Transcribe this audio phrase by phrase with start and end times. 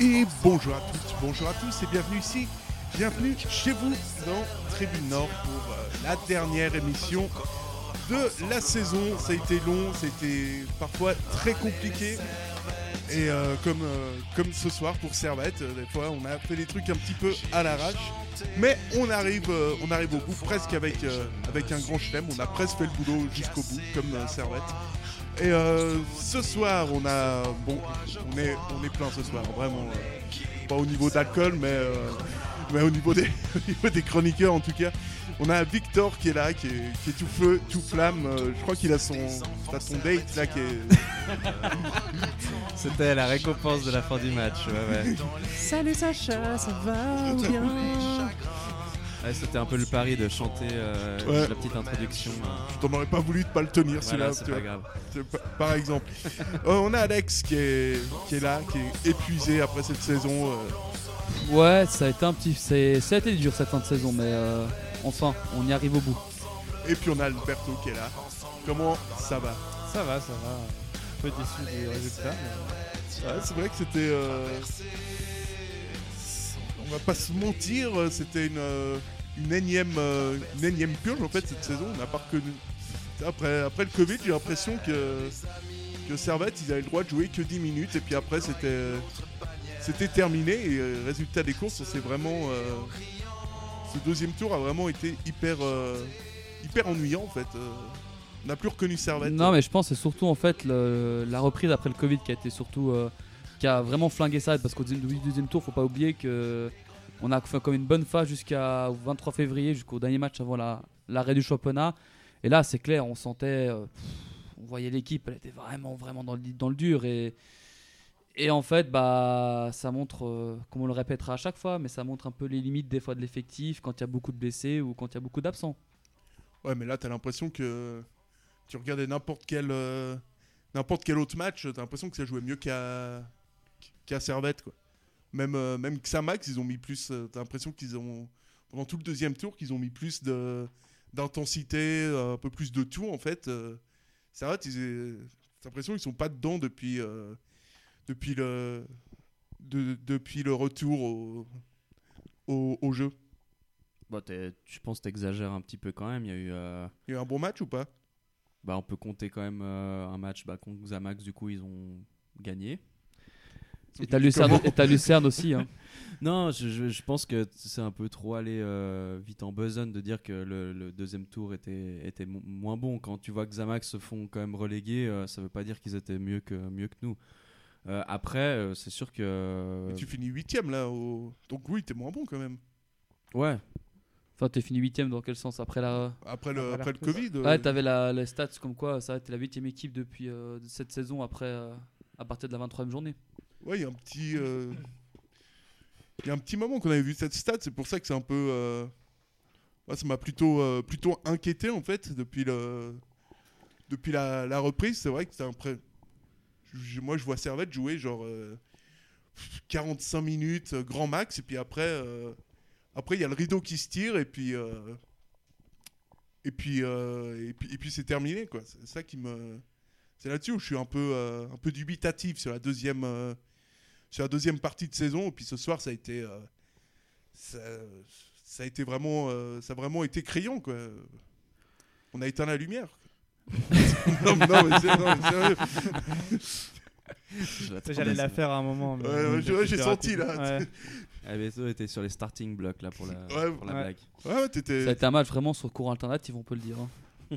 [0.00, 2.48] Et bonjour à toutes, bonjour à tous et bienvenue ici.
[2.96, 3.90] Bienvenue chez vous
[4.26, 7.28] dans Tribune Nord pour euh, la dernière émission
[8.10, 9.16] de la saison.
[9.20, 12.18] Ça a été long, ça a été parfois très compliqué.
[13.08, 16.66] Et euh, comme, euh, comme ce soir pour Servette, des fois on a fait des
[16.66, 18.12] trucs un petit peu à l'arrache.
[18.56, 19.48] Mais on arrive,
[19.80, 20.96] on arrive au bout presque avec,
[21.48, 22.26] avec un grand chelem.
[22.36, 24.62] On a presque fait le boulot jusqu'au bout comme Servette.
[25.40, 27.42] Et euh, ce soir, on a.
[27.66, 27.78] Bon,
[28.32, 29.86] on est, on est plein ce soir, vraiment.
[29.90, 31.94] euh, pas au niveau d'alcool, mais, euh,
[32.72, 33.22] mais au, niveau des,
[33.56, 34.90] au niveau des chroniqueurs en tout cas.
[35.40, 38.24] On a Victor qui est là, qui est, qui est tout feu, tout flamme.
[38.26, 39.16] euh, je crois qu'il a son,
[39.70, 40.78] t'as son date là qui est.
[42.76, 44.66] C'était la récompense de la fin du match.
[44.68, 45.16] Ouais, ouais.
[45.56, 47.62] Salut Sacha, ça va ou bien?
[49.24, 51.48] Ouais, C'était un peu le pari de chanter euh, Ouais.
[51.48, 52.30] la petite introduction.
[52.80, 54.30] T'en aurais pas voulu de pas le tenir celui-là.
[54.46, 54.80] Voilà,
[55.58, 56.10] Par exemple.
[56.66, 60.52] Euh, on a Alex qui est, qui est là, qui est épuisé après cette saison.
[60.52, 60.56] euh,
[61.50, 64.12] Ouais, ça a été un petit, c'est- ça a été dur cette fin de saison,
[64.12, 64.66] mais euh,
[65.04, 66.16] enfin, on y arrive au bout.
[66.86, 68.10] et puis on a Alberto qui est là.
[68.66, 69.54] Comment ça va?
[69.92, 70.50] Ça va, ça va.
[70.50, 72.22] Un peu déçu du résultat.
[72.30, 73.98] mais- Ouais, c'est vrai que c'était.
[74.10, 74.48] euh,
[76.86, 78.98] On va pas se mentir, euh, c'était une, euh,
[79.38, 81.86] une, énième, euh, énième purge en fait cette saison.
[81.94, 82.52] On pas reconnu.
[83.26, 85.28] Après, après le Covid, j'ai l'impression que,
[86.08, 88.92] que Servette, ils avaient le droit de jouer que 10 minutes et puis après c'était.
[89.80, 92.48] C'était terminé et euh, résultat des courses, c'est vraiment.
[92.50, 92.62] euh,
[93.92, 95.56] ce deuxième tour a vraiment été hyper,
[96.64, 97.46] hyper ennuyant en fait.
[98.44, 99.32] on n'a plus reconnu Servette.
[99.32, 102.32] Non, mais je pense que c'est surtout en fait la reprise après le Covid qui
[102.32, 102.92] a été surtout,
[103.60, 106.72] qui a vraiment flingué ça, parce qu'au deuxième, deuxième tour, faut pas oublier que
[107.22, 108.54] on a fait comme une bonne phase jusqu'au
[109.04, 111.94] 23 février, jusqu'au dernier match avant la- l'arrêt du championnat.
[112.42, 113.86] Et là, c'est clair, on sentait, euh,
[114.60, 117.34] on voyait l'équipe, elle était vraiment, vraiment dans le, dans le dur et
[118.36, 121.86] et en fait, bah, ça montre, euh, comme on le répétera à chaque fois, mais
[121.86, 124.32] ça montre un peu les limites des fois de l'effectif quand il y a beaucoup
[124.32, 125.76] de blessés ou quand il y a beaucoup d'absents.
[126.64, 128.02] Ouais, mais là, t'as l'impression que
[128.66, 130.16] tu regardais n'importe quel, euh,
[131.04, 133.22] quel autre match, t'as l'impression que ça jouait mieux qu'à
[134.04, 134.72] qu'à Servette, quoi.
[135.34, 137.10] Même, euh, même Xamax, ils ont mis plus.
[137.10, 138.28] euh, t'as l'impression qu'ils ont.
[138.68, 140.66] Pendant tout le deuxième tour, qu'ils ont mis plus de
[141.12, 143.48] d'intensité, euh, un peu plus de tout, en fait.
[143.48, 143.76] euh.
[144.32, 145.18] Servette, ils,
[145.60, 146.98] t'as l'impression qu'ils sont pas dedans depuis,
[148.06, 148.86] depuis, le,
[149.60, 151.46] de- depuis le retour au,
[152.46, 153.10] au, au jeu.
[154.10, 156.24] Bon, je pense que t'exagères un petit peu quand même.
[156.24, 156.48] Il y a eu.
[157.08, 157.86] Il y a eu un bon match ou pas?
[158.62, 161.22] Bah, on peut compter quand même euh, un match bah, contre Xamax.
[161.22, 162.00] Du coup, ils ont
[162.40, 162.80] gagné.
[164.00, 165.54] Et t'as Lucerne, et t'as Lucerne aussi.
[165.54, 165.66] Hein.
[166.22, 169.92] Non, je, je- je pense que c'est un peu trop aller euh, vite en besogne
[169.92, 172.98] de dire que le, le deuxième tour était, était mo- moins bon.
[172.98, 175.80] Quand tu vois que Xamax se font quand même reléguer, euh, ça veut pas dire
[175.80, 177.16] qu'ils étaient mieux que, mieux que nous.
[177.88, 179.86] Euh, après, euh, c'est sûr que.
[179.88, 181.34] Mais tu finis huitième là, au...
[181.48, 182.56] donc oui, t'es moins bon quand même.
[183.34, 183.58] Ouais,
[184.36, 185.60] Enfin, t'es fini huitième dans quel sens?
[185.60, 186.14] Après la.
[186.24, 187.30] Après le, Après la après le reprise.
[187.30, 187.38] Covid.
[187.38, 190.58] euh, Ouais, t'avais la, les stats comme quoi ça t'es la huitième équipe depuis euh,
[190.66, 191.74] cette saison après euh,
[192.18, 193.14] à partir de la 23e journée.
[193.64, 194.36] Ouais, il y a un petit.
[194.36, 194.72] euh,
[196.26, 198.14] y a un petit moment qu'on avait vu cette stat, c'est pour ça que c'est
[198.14, 198.34] un peu.
[198.34, 198.86] euh,
[199.88, 202.94] ça m'a plutôt, euh, plutôt inquiété en fait depuis, le...
[203.88, 204.98] depuis la, reprise.
[204.98, 205.52] C'est vrai que c'est un
[207.02, 208.58] Moi, je vois Servette jouer genre euh,
[209.68, 212.02] 45 minutes, euh, grand max, et puis après,
[212.94, 214.54] après il y a le rideau qui se tire, et puis.
[216.46, 218.60] Et puis, et puis, c'est terminé, quoi.
[218.64, 219.60] C'est ça qui me.
[220.18, 223.04] C'est là-dessus où je suis un peu, un peu dubitatif sur la deuxième,
[224.14, 225.26] sur la deuxième partie de saison.
[225.26, 226.38] Et puis ce soir, ça a été, euh,
[227.32, 227.58] ça,
[228.44, 230.76] ça a été vraiment, euh, ça a vraiment été criant, quoi.
[232.12, 232.86] On a éteint la lumière.
[234.24, 235.56] non, mais- non, mais c'est- non, mais sérieux.
[237.30, 238.96] je l'attendais, J'allais la faire à un moment.
[238.96, 240.58] mais- Ouais, ouais, j'ai- senti, là.
[240.60, 240.68] Ouais.
[241.26, 243.82] Alberto était sur les starting blocks là pour la, Ouais, pour la ouais.
[243.82, 243.96] blague.
[244.26, 246.60] Ouais, ouais, t'étais- Ça a été un match vraiment sur cours alternatif, on peut le
[246.60, 246.76] dire.
[246.78, 246.88] hein.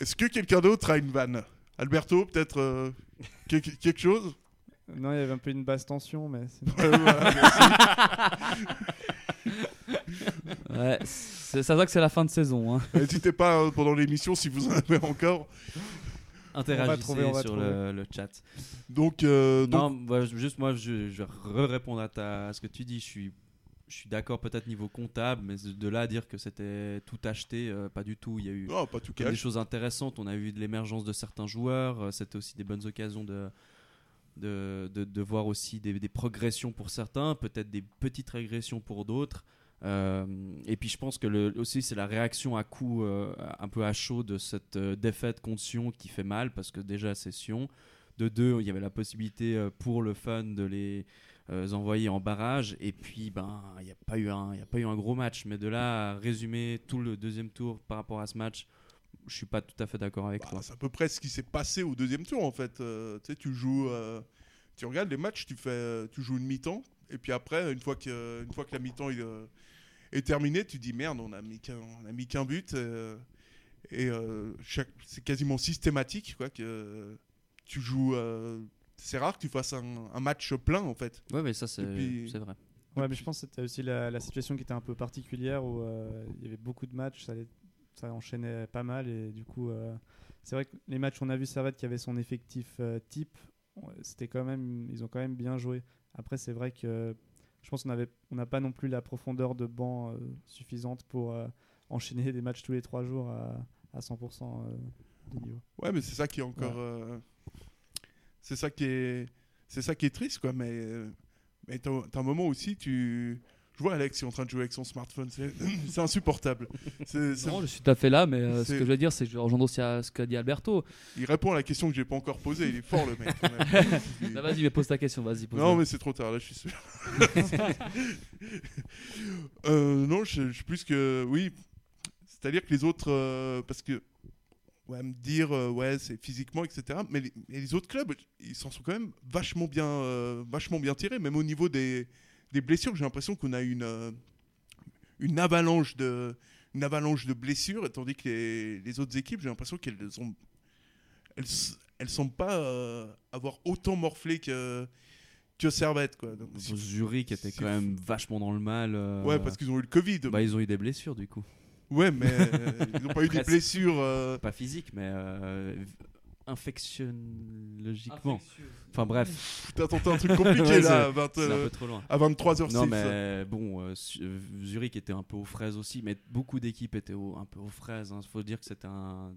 [0.00, 1.42] Est-ce que quelqu'un d'autre a une vanne?
[1.78, 2.90] Alberto, peut-être euh,
[3.48, 4.34] quelque, quelque chose?
[4.96, 7.30] Non, il y avait un peu une basse tension, mais c'est- Ouais, voilà,
[10.70, 12.76] Ouais, c'est ça se voit que c'est la fin de saison.
[12.76, 12.82] Hein.
[12.94, 15.46] N'hésitez pas hein, pendant l'émission si vous en avez encore.
[16.54, 17.66] interagissez trouver, on va sur trouver.
[17.66, 18.28] le, le chat.
[18.88, 22.60] Donc, euh, donc Non, bah, juste moi, je, je vais répondre à, ta- à ce
[22.60, 23.00] que tu dis.
[23.00, 23.32] Je suis,
[23.88, 27.68] je suis d'accord peut-être niveau comptable, mais de là à dire que c'était tout acheté,
[27.70, 28.38] euh, pas du tout.
[28.38, 30.18] Il y a eu non, pas tout des choses intéressantes.
[30.18, 32.00] On a vu de l'émergence de certains joueurs.
[32.02, 33.48] Euh, C'était aussi des bonnes occasions de,
[34.36, 39.04] de, de, de voir aussi des, des progressions pour certains, peut-être des petites régressions pour
[39.04, 39.44] d'autres.
[39.84, 40.26] Euh,
[40.66, 43.92] et puis je pense que le, aussi c'est la réaction à coup un peu à
[43.92, 47.68] chaud de cette défaite contre Sion qui fait mal parce que déjà c'est Sion.
[48.18, 51.06] De deux, il y avait la possibilité pour le fun de les
[51.50, 54.66] euh, envoyer en barrage et puis ben il n'y a pas eu un y a
[54.66, 57.96] pas eu un gros match mais de là à résumer tout le deuxième tour par
[57.96, 58.66] rapport à ce match
[59.26, 61.20] je suis pas tout à fait d'accord avec Bah, toi c'est à peu près ce
[61.20, 62.80] qui s'est passé au deuxième tour en fait.
[62.80, 64.20] Euh, tu sais, tu joues, euh,
[64.76, 67.80] tu regardes les matchs, tu fais, euh, tu joues une mi-temps, et puis après, une
[67.80, 69.10] fois que, une fois que la mi-temps
[70.12, 72.74] est, terminée, tu dis merde, on a mis qu'un, but,
[73.90, 74.10] et
[75.06, 77.18] c'est quasiment systématique quoi que
[77.64, 78.14] tu joues.
[78.98, 81.22] C'est rare que tu fasses un, un match plein en fait.
[81.32, 82.54] ouais mais ça c'est puis- vrai
[82.96, 85.64] Ouais, mais je pense que c'était aussi la, la situation qui était un peu particulière
[85.64, 87.46] où euh, il y avait beaucoup de matchs, ça, allait-
[87.94, 89.94] ça enchaînait pas mal et du coup, euh,
[90.42, 93.38] c'est vrai que les matchs on a vu Servette qui avait son effectif euh, type,
[94.02, 95.84] c'était quand même, ils ont quand même bien joué.
[96.14, 97.14] Après, c'est vrai que
[97.62, 100.16] je pense qu'on avait, on n'a pas non plus la profondeur de banc euh,
[100.46, 101.46] suffisante pour euh,
[101.90, 104.76] enchaîner des matchs tous les trois jours à, à 100% euh,
[105.32, 105.60] de niveau.
[105.80, 106.74] Ouais, mais c'est ça qui est encore.
[106.78, 107.18] euh,
[108.42, 109.26] c'est ça qui est.
[109.68, 110.52] C'est ça qui est triste, quoi.
[110.52, 110.82] Mais,
[111.66, 113.40] mais t'as un moment aussi, tu.
[113.76, 115.28] Je vois Alex qui est en train de jouer avec son smartphone.
[115.30, 115.52] C'est
[116.00, 116.66] insupportable.
[117.06, 119.12] C'est- Non, je suis tout à fait là, mais euh, ce que je veux dire,
[119.12, 120.84] c'est que je rejoins aussi à ce qu'a dit Alberto.
[121.16, 122.70] Il répond à la question que j'ai pas encore posée.
[122.70, 123.32] Il est fort, le mec.
[124.34, 125.46] Bah, vas-y, mais pose ta question, vas-y.
[125.52, 126.72] Non, mais c'est trop tard, là, je suis sûr.
[129.66, 131.24] Euh, non, je, je suis plus que.
[131.28, 131.52] Oui.
[132.26, 133.10] C'est-à-dire que les autres.
[133.10, 134.02] euh, parce que.
[134.88, 137.00] Ouais, me dire, euh, ouais, c'est physiquement, etc.
[137.10, 140.80] Mais les, mais les autres clubs, ils s'en sont quand même vachement bien, euh, vachement
[140.80, 141.18] bien tirés.
[141.18, 142.08] Même au niveau des,
[142.52, 144.10] des blessures, j'ai l'impression qu'on a une, euh,
[145.18, 146.34] une, avalanche de,
[146.74, 150.34] une avalanche de blessures, tandis que les, les autres équipes, j'ai l'impression qu'elles ont.
[151.36, 151.44] Elles,
[151.98, 154.86] elles semblent pas avoir autant morflé que,
[155.58, 156.34] que Servette, quoi.
[156.34, 159.86] Donc, Zurich était quand même vachement dans le mal Ouais, parce qu'ils ont eu le
[159.86, 160.20] Covid.
[160.32, 161.44] bah, ils ont eu des blessures du coup
[161.90, 163.94] Ouais, mais euh, ils n'ont pas eu des blessures.
[163.98, 165.74] euh, pas physiques mais euh,
[166.46, 168.40] infectiologiquement
[168.90, 171.70] enfin bref Putain, tenté un truc compliqué Ouais, là, à, 20, c'est un euh, peu
[171.70, 172.72] trop loin à 23h06.
[172.72, 176.60] Non, mais bon, euh, Su- euh, Zurich était un peu aux fraises aussi, mais beaucoup
[176.60, 178.14] d'équipes étaient au- un peu aux fraises.
[178.16, 179.32] Il faut dire que c'était un,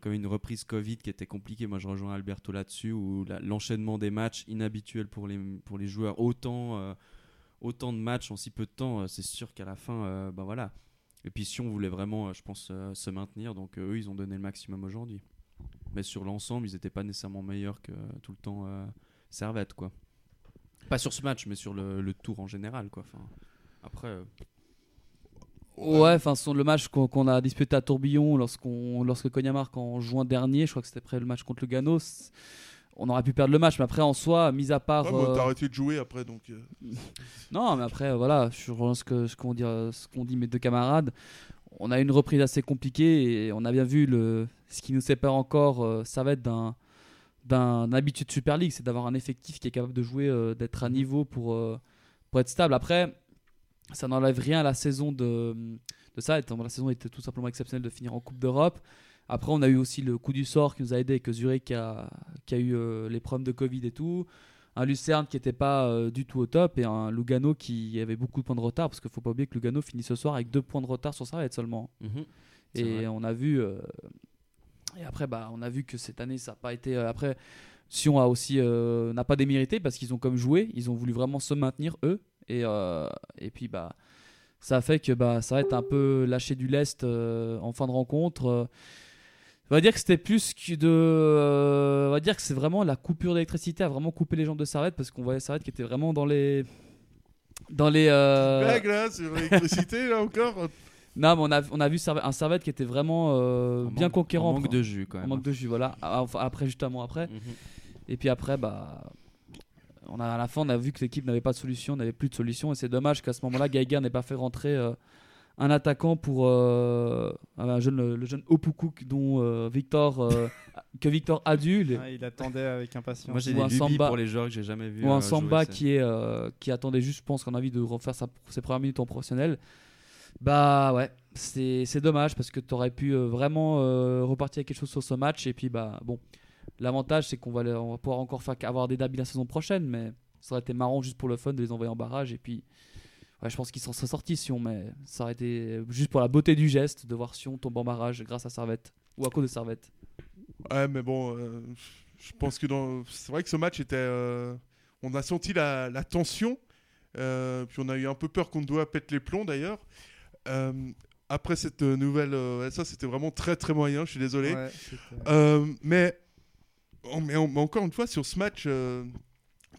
[0.00, 1.66] comme une reprise Covid qui était compliquée.
[1.66, 5.88] Moi, je rejoins Alberto là-dessus, où la- l'enchaînement des matchs inhabituel pour les, pour les
[5.88, 6.94] joueurs, autant, euh,
[7.60, 10.30] autant de matchs en si peu de temps, euh, c'est sûr qu'à la fin, euh,
[10.32, 10.72] ben voilà.
[11.24, 13.98] Et puis, si on voulait vraiment, euh, je pense, euh, se maintenir, donc euh, eux,
[13.98, 15.20] ils ont donné le maximum aujourd'hui.
[15.94, 18.86] Mais sur l'ensemble, ils n'étaient pas nécessairement meilleurs que tout le temps euh,
[19.28, 19.90] Servette, quoi.
[20.88, 23.02] Pas sur ce match, mais sur le, le tour en général, quoi.
[23.06, 23.22] Enfin,
[23.82, 24.24] après, euh,
[25.76, 30.00] Ouais, enfin, son- le match qu'on a disputé à Tourbillon lorsqu'on, lorsque Cognac marque en
[30.00, 32.30] juin dernier, je crois que c'était après le match contre le Gano, c-
[32.96, 35.06] on aurait pu perdre le match, mais après en soi, mis à part.
[35.06, 36.42] Ouais, bon, euh, T'as arrêté de jouer après, donc.
[36.50, 36.60] euh,
[37.50, 40.36] Non, mais après, voilà, je rejoins ce que- ce qu'ont dit, euh, ce qu'ont dit
[40.36, 41.10] mes deux camarades.
[41.78, 45.00] On a une reprise assez compliquée et on a bien vu le, ce qui nous
[45.00, 46.74] sépare encore, euh, ça va être d'un
[47.46, 50.54] d'un habitué de Super League, c'est d'avoir un effectif qui est capable de jouer, euh,
[50.54, 51.80] d'être à niveau pour, euh,
[52.30, 52.74] pour être stable.
[52.74, 53.16] Après,
[53.92, 55.56] ça n'enlève rien à la saison de,
[56.14, 56.38] de ça.
[56.38, 58.78] La saison était tout simplement exceptionnelle de finir en Coupe d'Europe.
[59.32, 61.70] Après, on a eu aussi le coup du sort qui nous a aidé, que Zurich
[61.70, 62.10] a,
[62.46, 64.26] qui a eu euh, les problèmes de Covid et tout
[64.76, 68.14] un Lucerne qui n'était pas euh, du tout au top et un Lugano qui avait
[68.16, 70.34] beaucoup de points de retard parce qu'il faut pas oublier que Lugano finit ce soir
[70.34, 71.90] avec deux points de retard sur Servette seulement.
[72.00, 72.24] mhm,
[72.76, 73.06] Et vrai.
[73.08, 73.80] on a vu euh,
[74.98, 77.36] et après bah on a vu que cette année ça n'a pas été après
[77.88, 81.40] Sion a aussi n'a pas démérité parce qu'ils ont comme joué, ils ont voulu vraiment
[81.40, 82.62] se maintenir eux et
[83.38, 83.96] et puis bah
[84.60, 87.86] ça a fait que bah ça va être un peu lâché du lest en fin
[87.88, 88.68] de rencontre.
[89.70, 90.88] On va dire que c'était plus que de.
[90.88, 94.58] euh, on va dire que c'est vraiment la coupure d'électricité a vraiment coupé les jambes
[94.58, 96.64] de Servette parce qu'on voyait Servette qui était vraiment dans les.
[97.70, 98.08] Dans les.
[98.10, 100.68] euh, Blague là, sur l'électricité là encore.
[101.16, 103.90] Non, mais on a, on a vu Servette- un Servette qui était vraiment euh, En
[103.90, 104.50] bien manque- conquérant.
[104.50, 105.30] en manque de jus quand En même.
[105.30, 105.96] manque de jus, voilà.
[106.02, 107.26] Ah, Enfin, après, justement, après.
[107.26, 107.40] Mhm.
[108.08, 109.12] Et puis après, bah.
[110.12, 112.12] On a, à la fin, on a vu que l'équipe n'avait pas de solution, n'avait
[112.12, 112.72] plus de solution.
[112.72, 114.90] Et c'est dommage qu'à ce moment-là, Geiger n'ait pas fait rentrer euh,
[115.62, 120.48] un attaquant pour euh, un jeune, le, le jeune Opoku dont euh, Victor, euh,
[121.00, 121.84] que Victor a dû.
[121.84, 123.28] le- Ah, il attendait avec impatience.
[123.28, 124.06] Moi j'ai Ou des un lubies Samba.
[124.08, 125.04] pour les joueurs que j'ai jamais vus.
[125.04, 127.70] ou un Samba jouer, qui, est, euh, qui attendait juste, je pense, qu'on a envie
[127.70, 129.58] de refaire sa- ses premières minutes en professionnel.
[130.40, 134.68] Bah ouais, c'est c'est dommage parce que tu aurais pu euh, vraiment euh, repartir avec
[134.68, 135.46] quelque chose sur ce match.
[135.46, 136.18] Et puis bah bon,
[136.78, 139.84] l'avantage c'est qu'on va, on va pouvoir encore faire, avoir des derbies la saison prochaine,
[139.86, 142.32] mais ça aurait été marrant juste pour le fun de les envoyer en barrage.
[142.32, 142.62] Et puis
[143.42, 146.28] ouais, je pense qu'ils s'en seraient sortis Sion, mais ça aurait été juste pour la
[146.28, 149.42] beauté du geste de voir Sion tomber en barrage grâce à Servette ou à cause
[149.44, 149.90] de Servette.
[150.70, 151.60] Ouais, mais bon, euh,
[152.18, 153.04] je pense que dans...
[153.06, 153.96] c'est vrai que ce match était.
[153.96, 154.54] euh,
[155.02, 156.58] On a senti la, la tension.
[157.18, 159.78] euh, puis on a eu un peu peur qu'on doit pète les plombs d'ailleurs.
[160.48, 160.72] Euh,
[161.28, 162.34] après cette nouvelle.
[162.34, 164.54] euh, ça, c'était vraiment très très moyen, je suis désolé.
[164.54, 164.96] Ouais, c'était-
[165.28, 166.18] Euh, mais,
[167.04, 169.04] oh, mais, mais encore une fois, sur ce match, euh,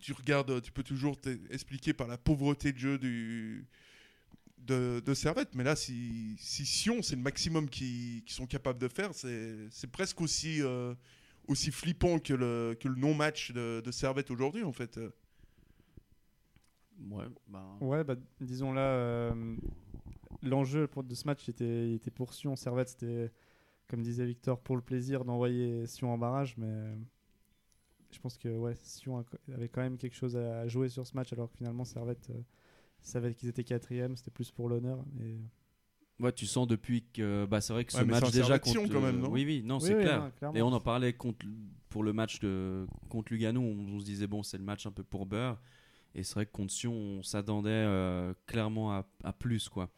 [0.02, 3.66] tu regardes, tu peux toujours t'expliquer par la pauvreté de jeu du,
[4.58, 5.56] de, de Servette.
[5.56, 9.90] Mais là, si, si Sion, c'est le maximum qu'ils sont capables de faire, c'est c'est
[9.92, 10.94] presque aussi, euh,
[11.48, 15.00] aussi flippant que le, que le non-match de, de Servette aujourd'hui, en fait.
[17.10, 19.56] Ouais, bah, Ouais, bah, disons là, euh,
[20.44, 22.56] l'enjeu pour- de ce match était, était pour Sion.
[22.56, 23.32] Servette, c'était,
[23.88, 26.56] comme disait Victor, pour le plaisir d'envoyer Sion en barrage.
[26.58, 26.96] Mais euh,
[28.14, 31.16] je pense que ouais, Sion a- avait quand même quelque chose à jouer sur ce
[31.16, 32.42] match, alors que finalement, Servette euh,
[33.02, 34.16] savait qu'ils étaient quatrième.
[34.16, 35.04] C'était plus pour l'honneur.
[35.22, 35.38] Et...
[36.24, 37.46] ouais, tu sens depuis que.
[37.46, 38.92] Bah, c'est vrai que ce Ouais, match c'est un déjà contre.
[38.92, 40.32] quand même, non oui, oui, non, Oui, c'est oui, clair.
[40.42, 40.54] non.
[40.56, 41.46] Et on en parlait contre,
[41.90, 44.92] pour le match de, contre Lugano, on, on se disait, bon, c'est le match un
[44.92, 45.60] peu pour beurre.
[46.14, 49.90] Et c'est vrai que contre Sion, on s'attendait euh, clairement à, à plus, quoi.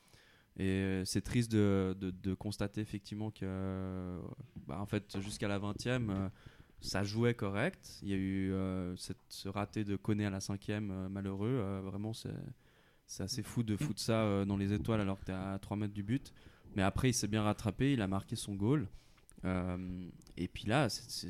[0.55, 4.20] Et euh, c'est triste de, de- de constater effectivement que, euh,
[4.67, 6.29] bah, en fait, jusqu'à la 20e, euh,
[6.84, 8.00] ça jouait correct.
[8.02, 11.50] Il y a eu euh, cette, ce raté de Koné à la 5e, euh, malheureux.
[11.50, 15.36] Euh, vraiment, c'est assez fou de foutre ça dans les étoiles alors que tu es
[15.36, 16.34] à 3 mètres du but.
[16.75, 18.88] Mais après, il s'est bien rattrapé, il a marqué son goal.
[19.45, 19.77] Euh,
[20.38, 21.27] et puis là, c'est-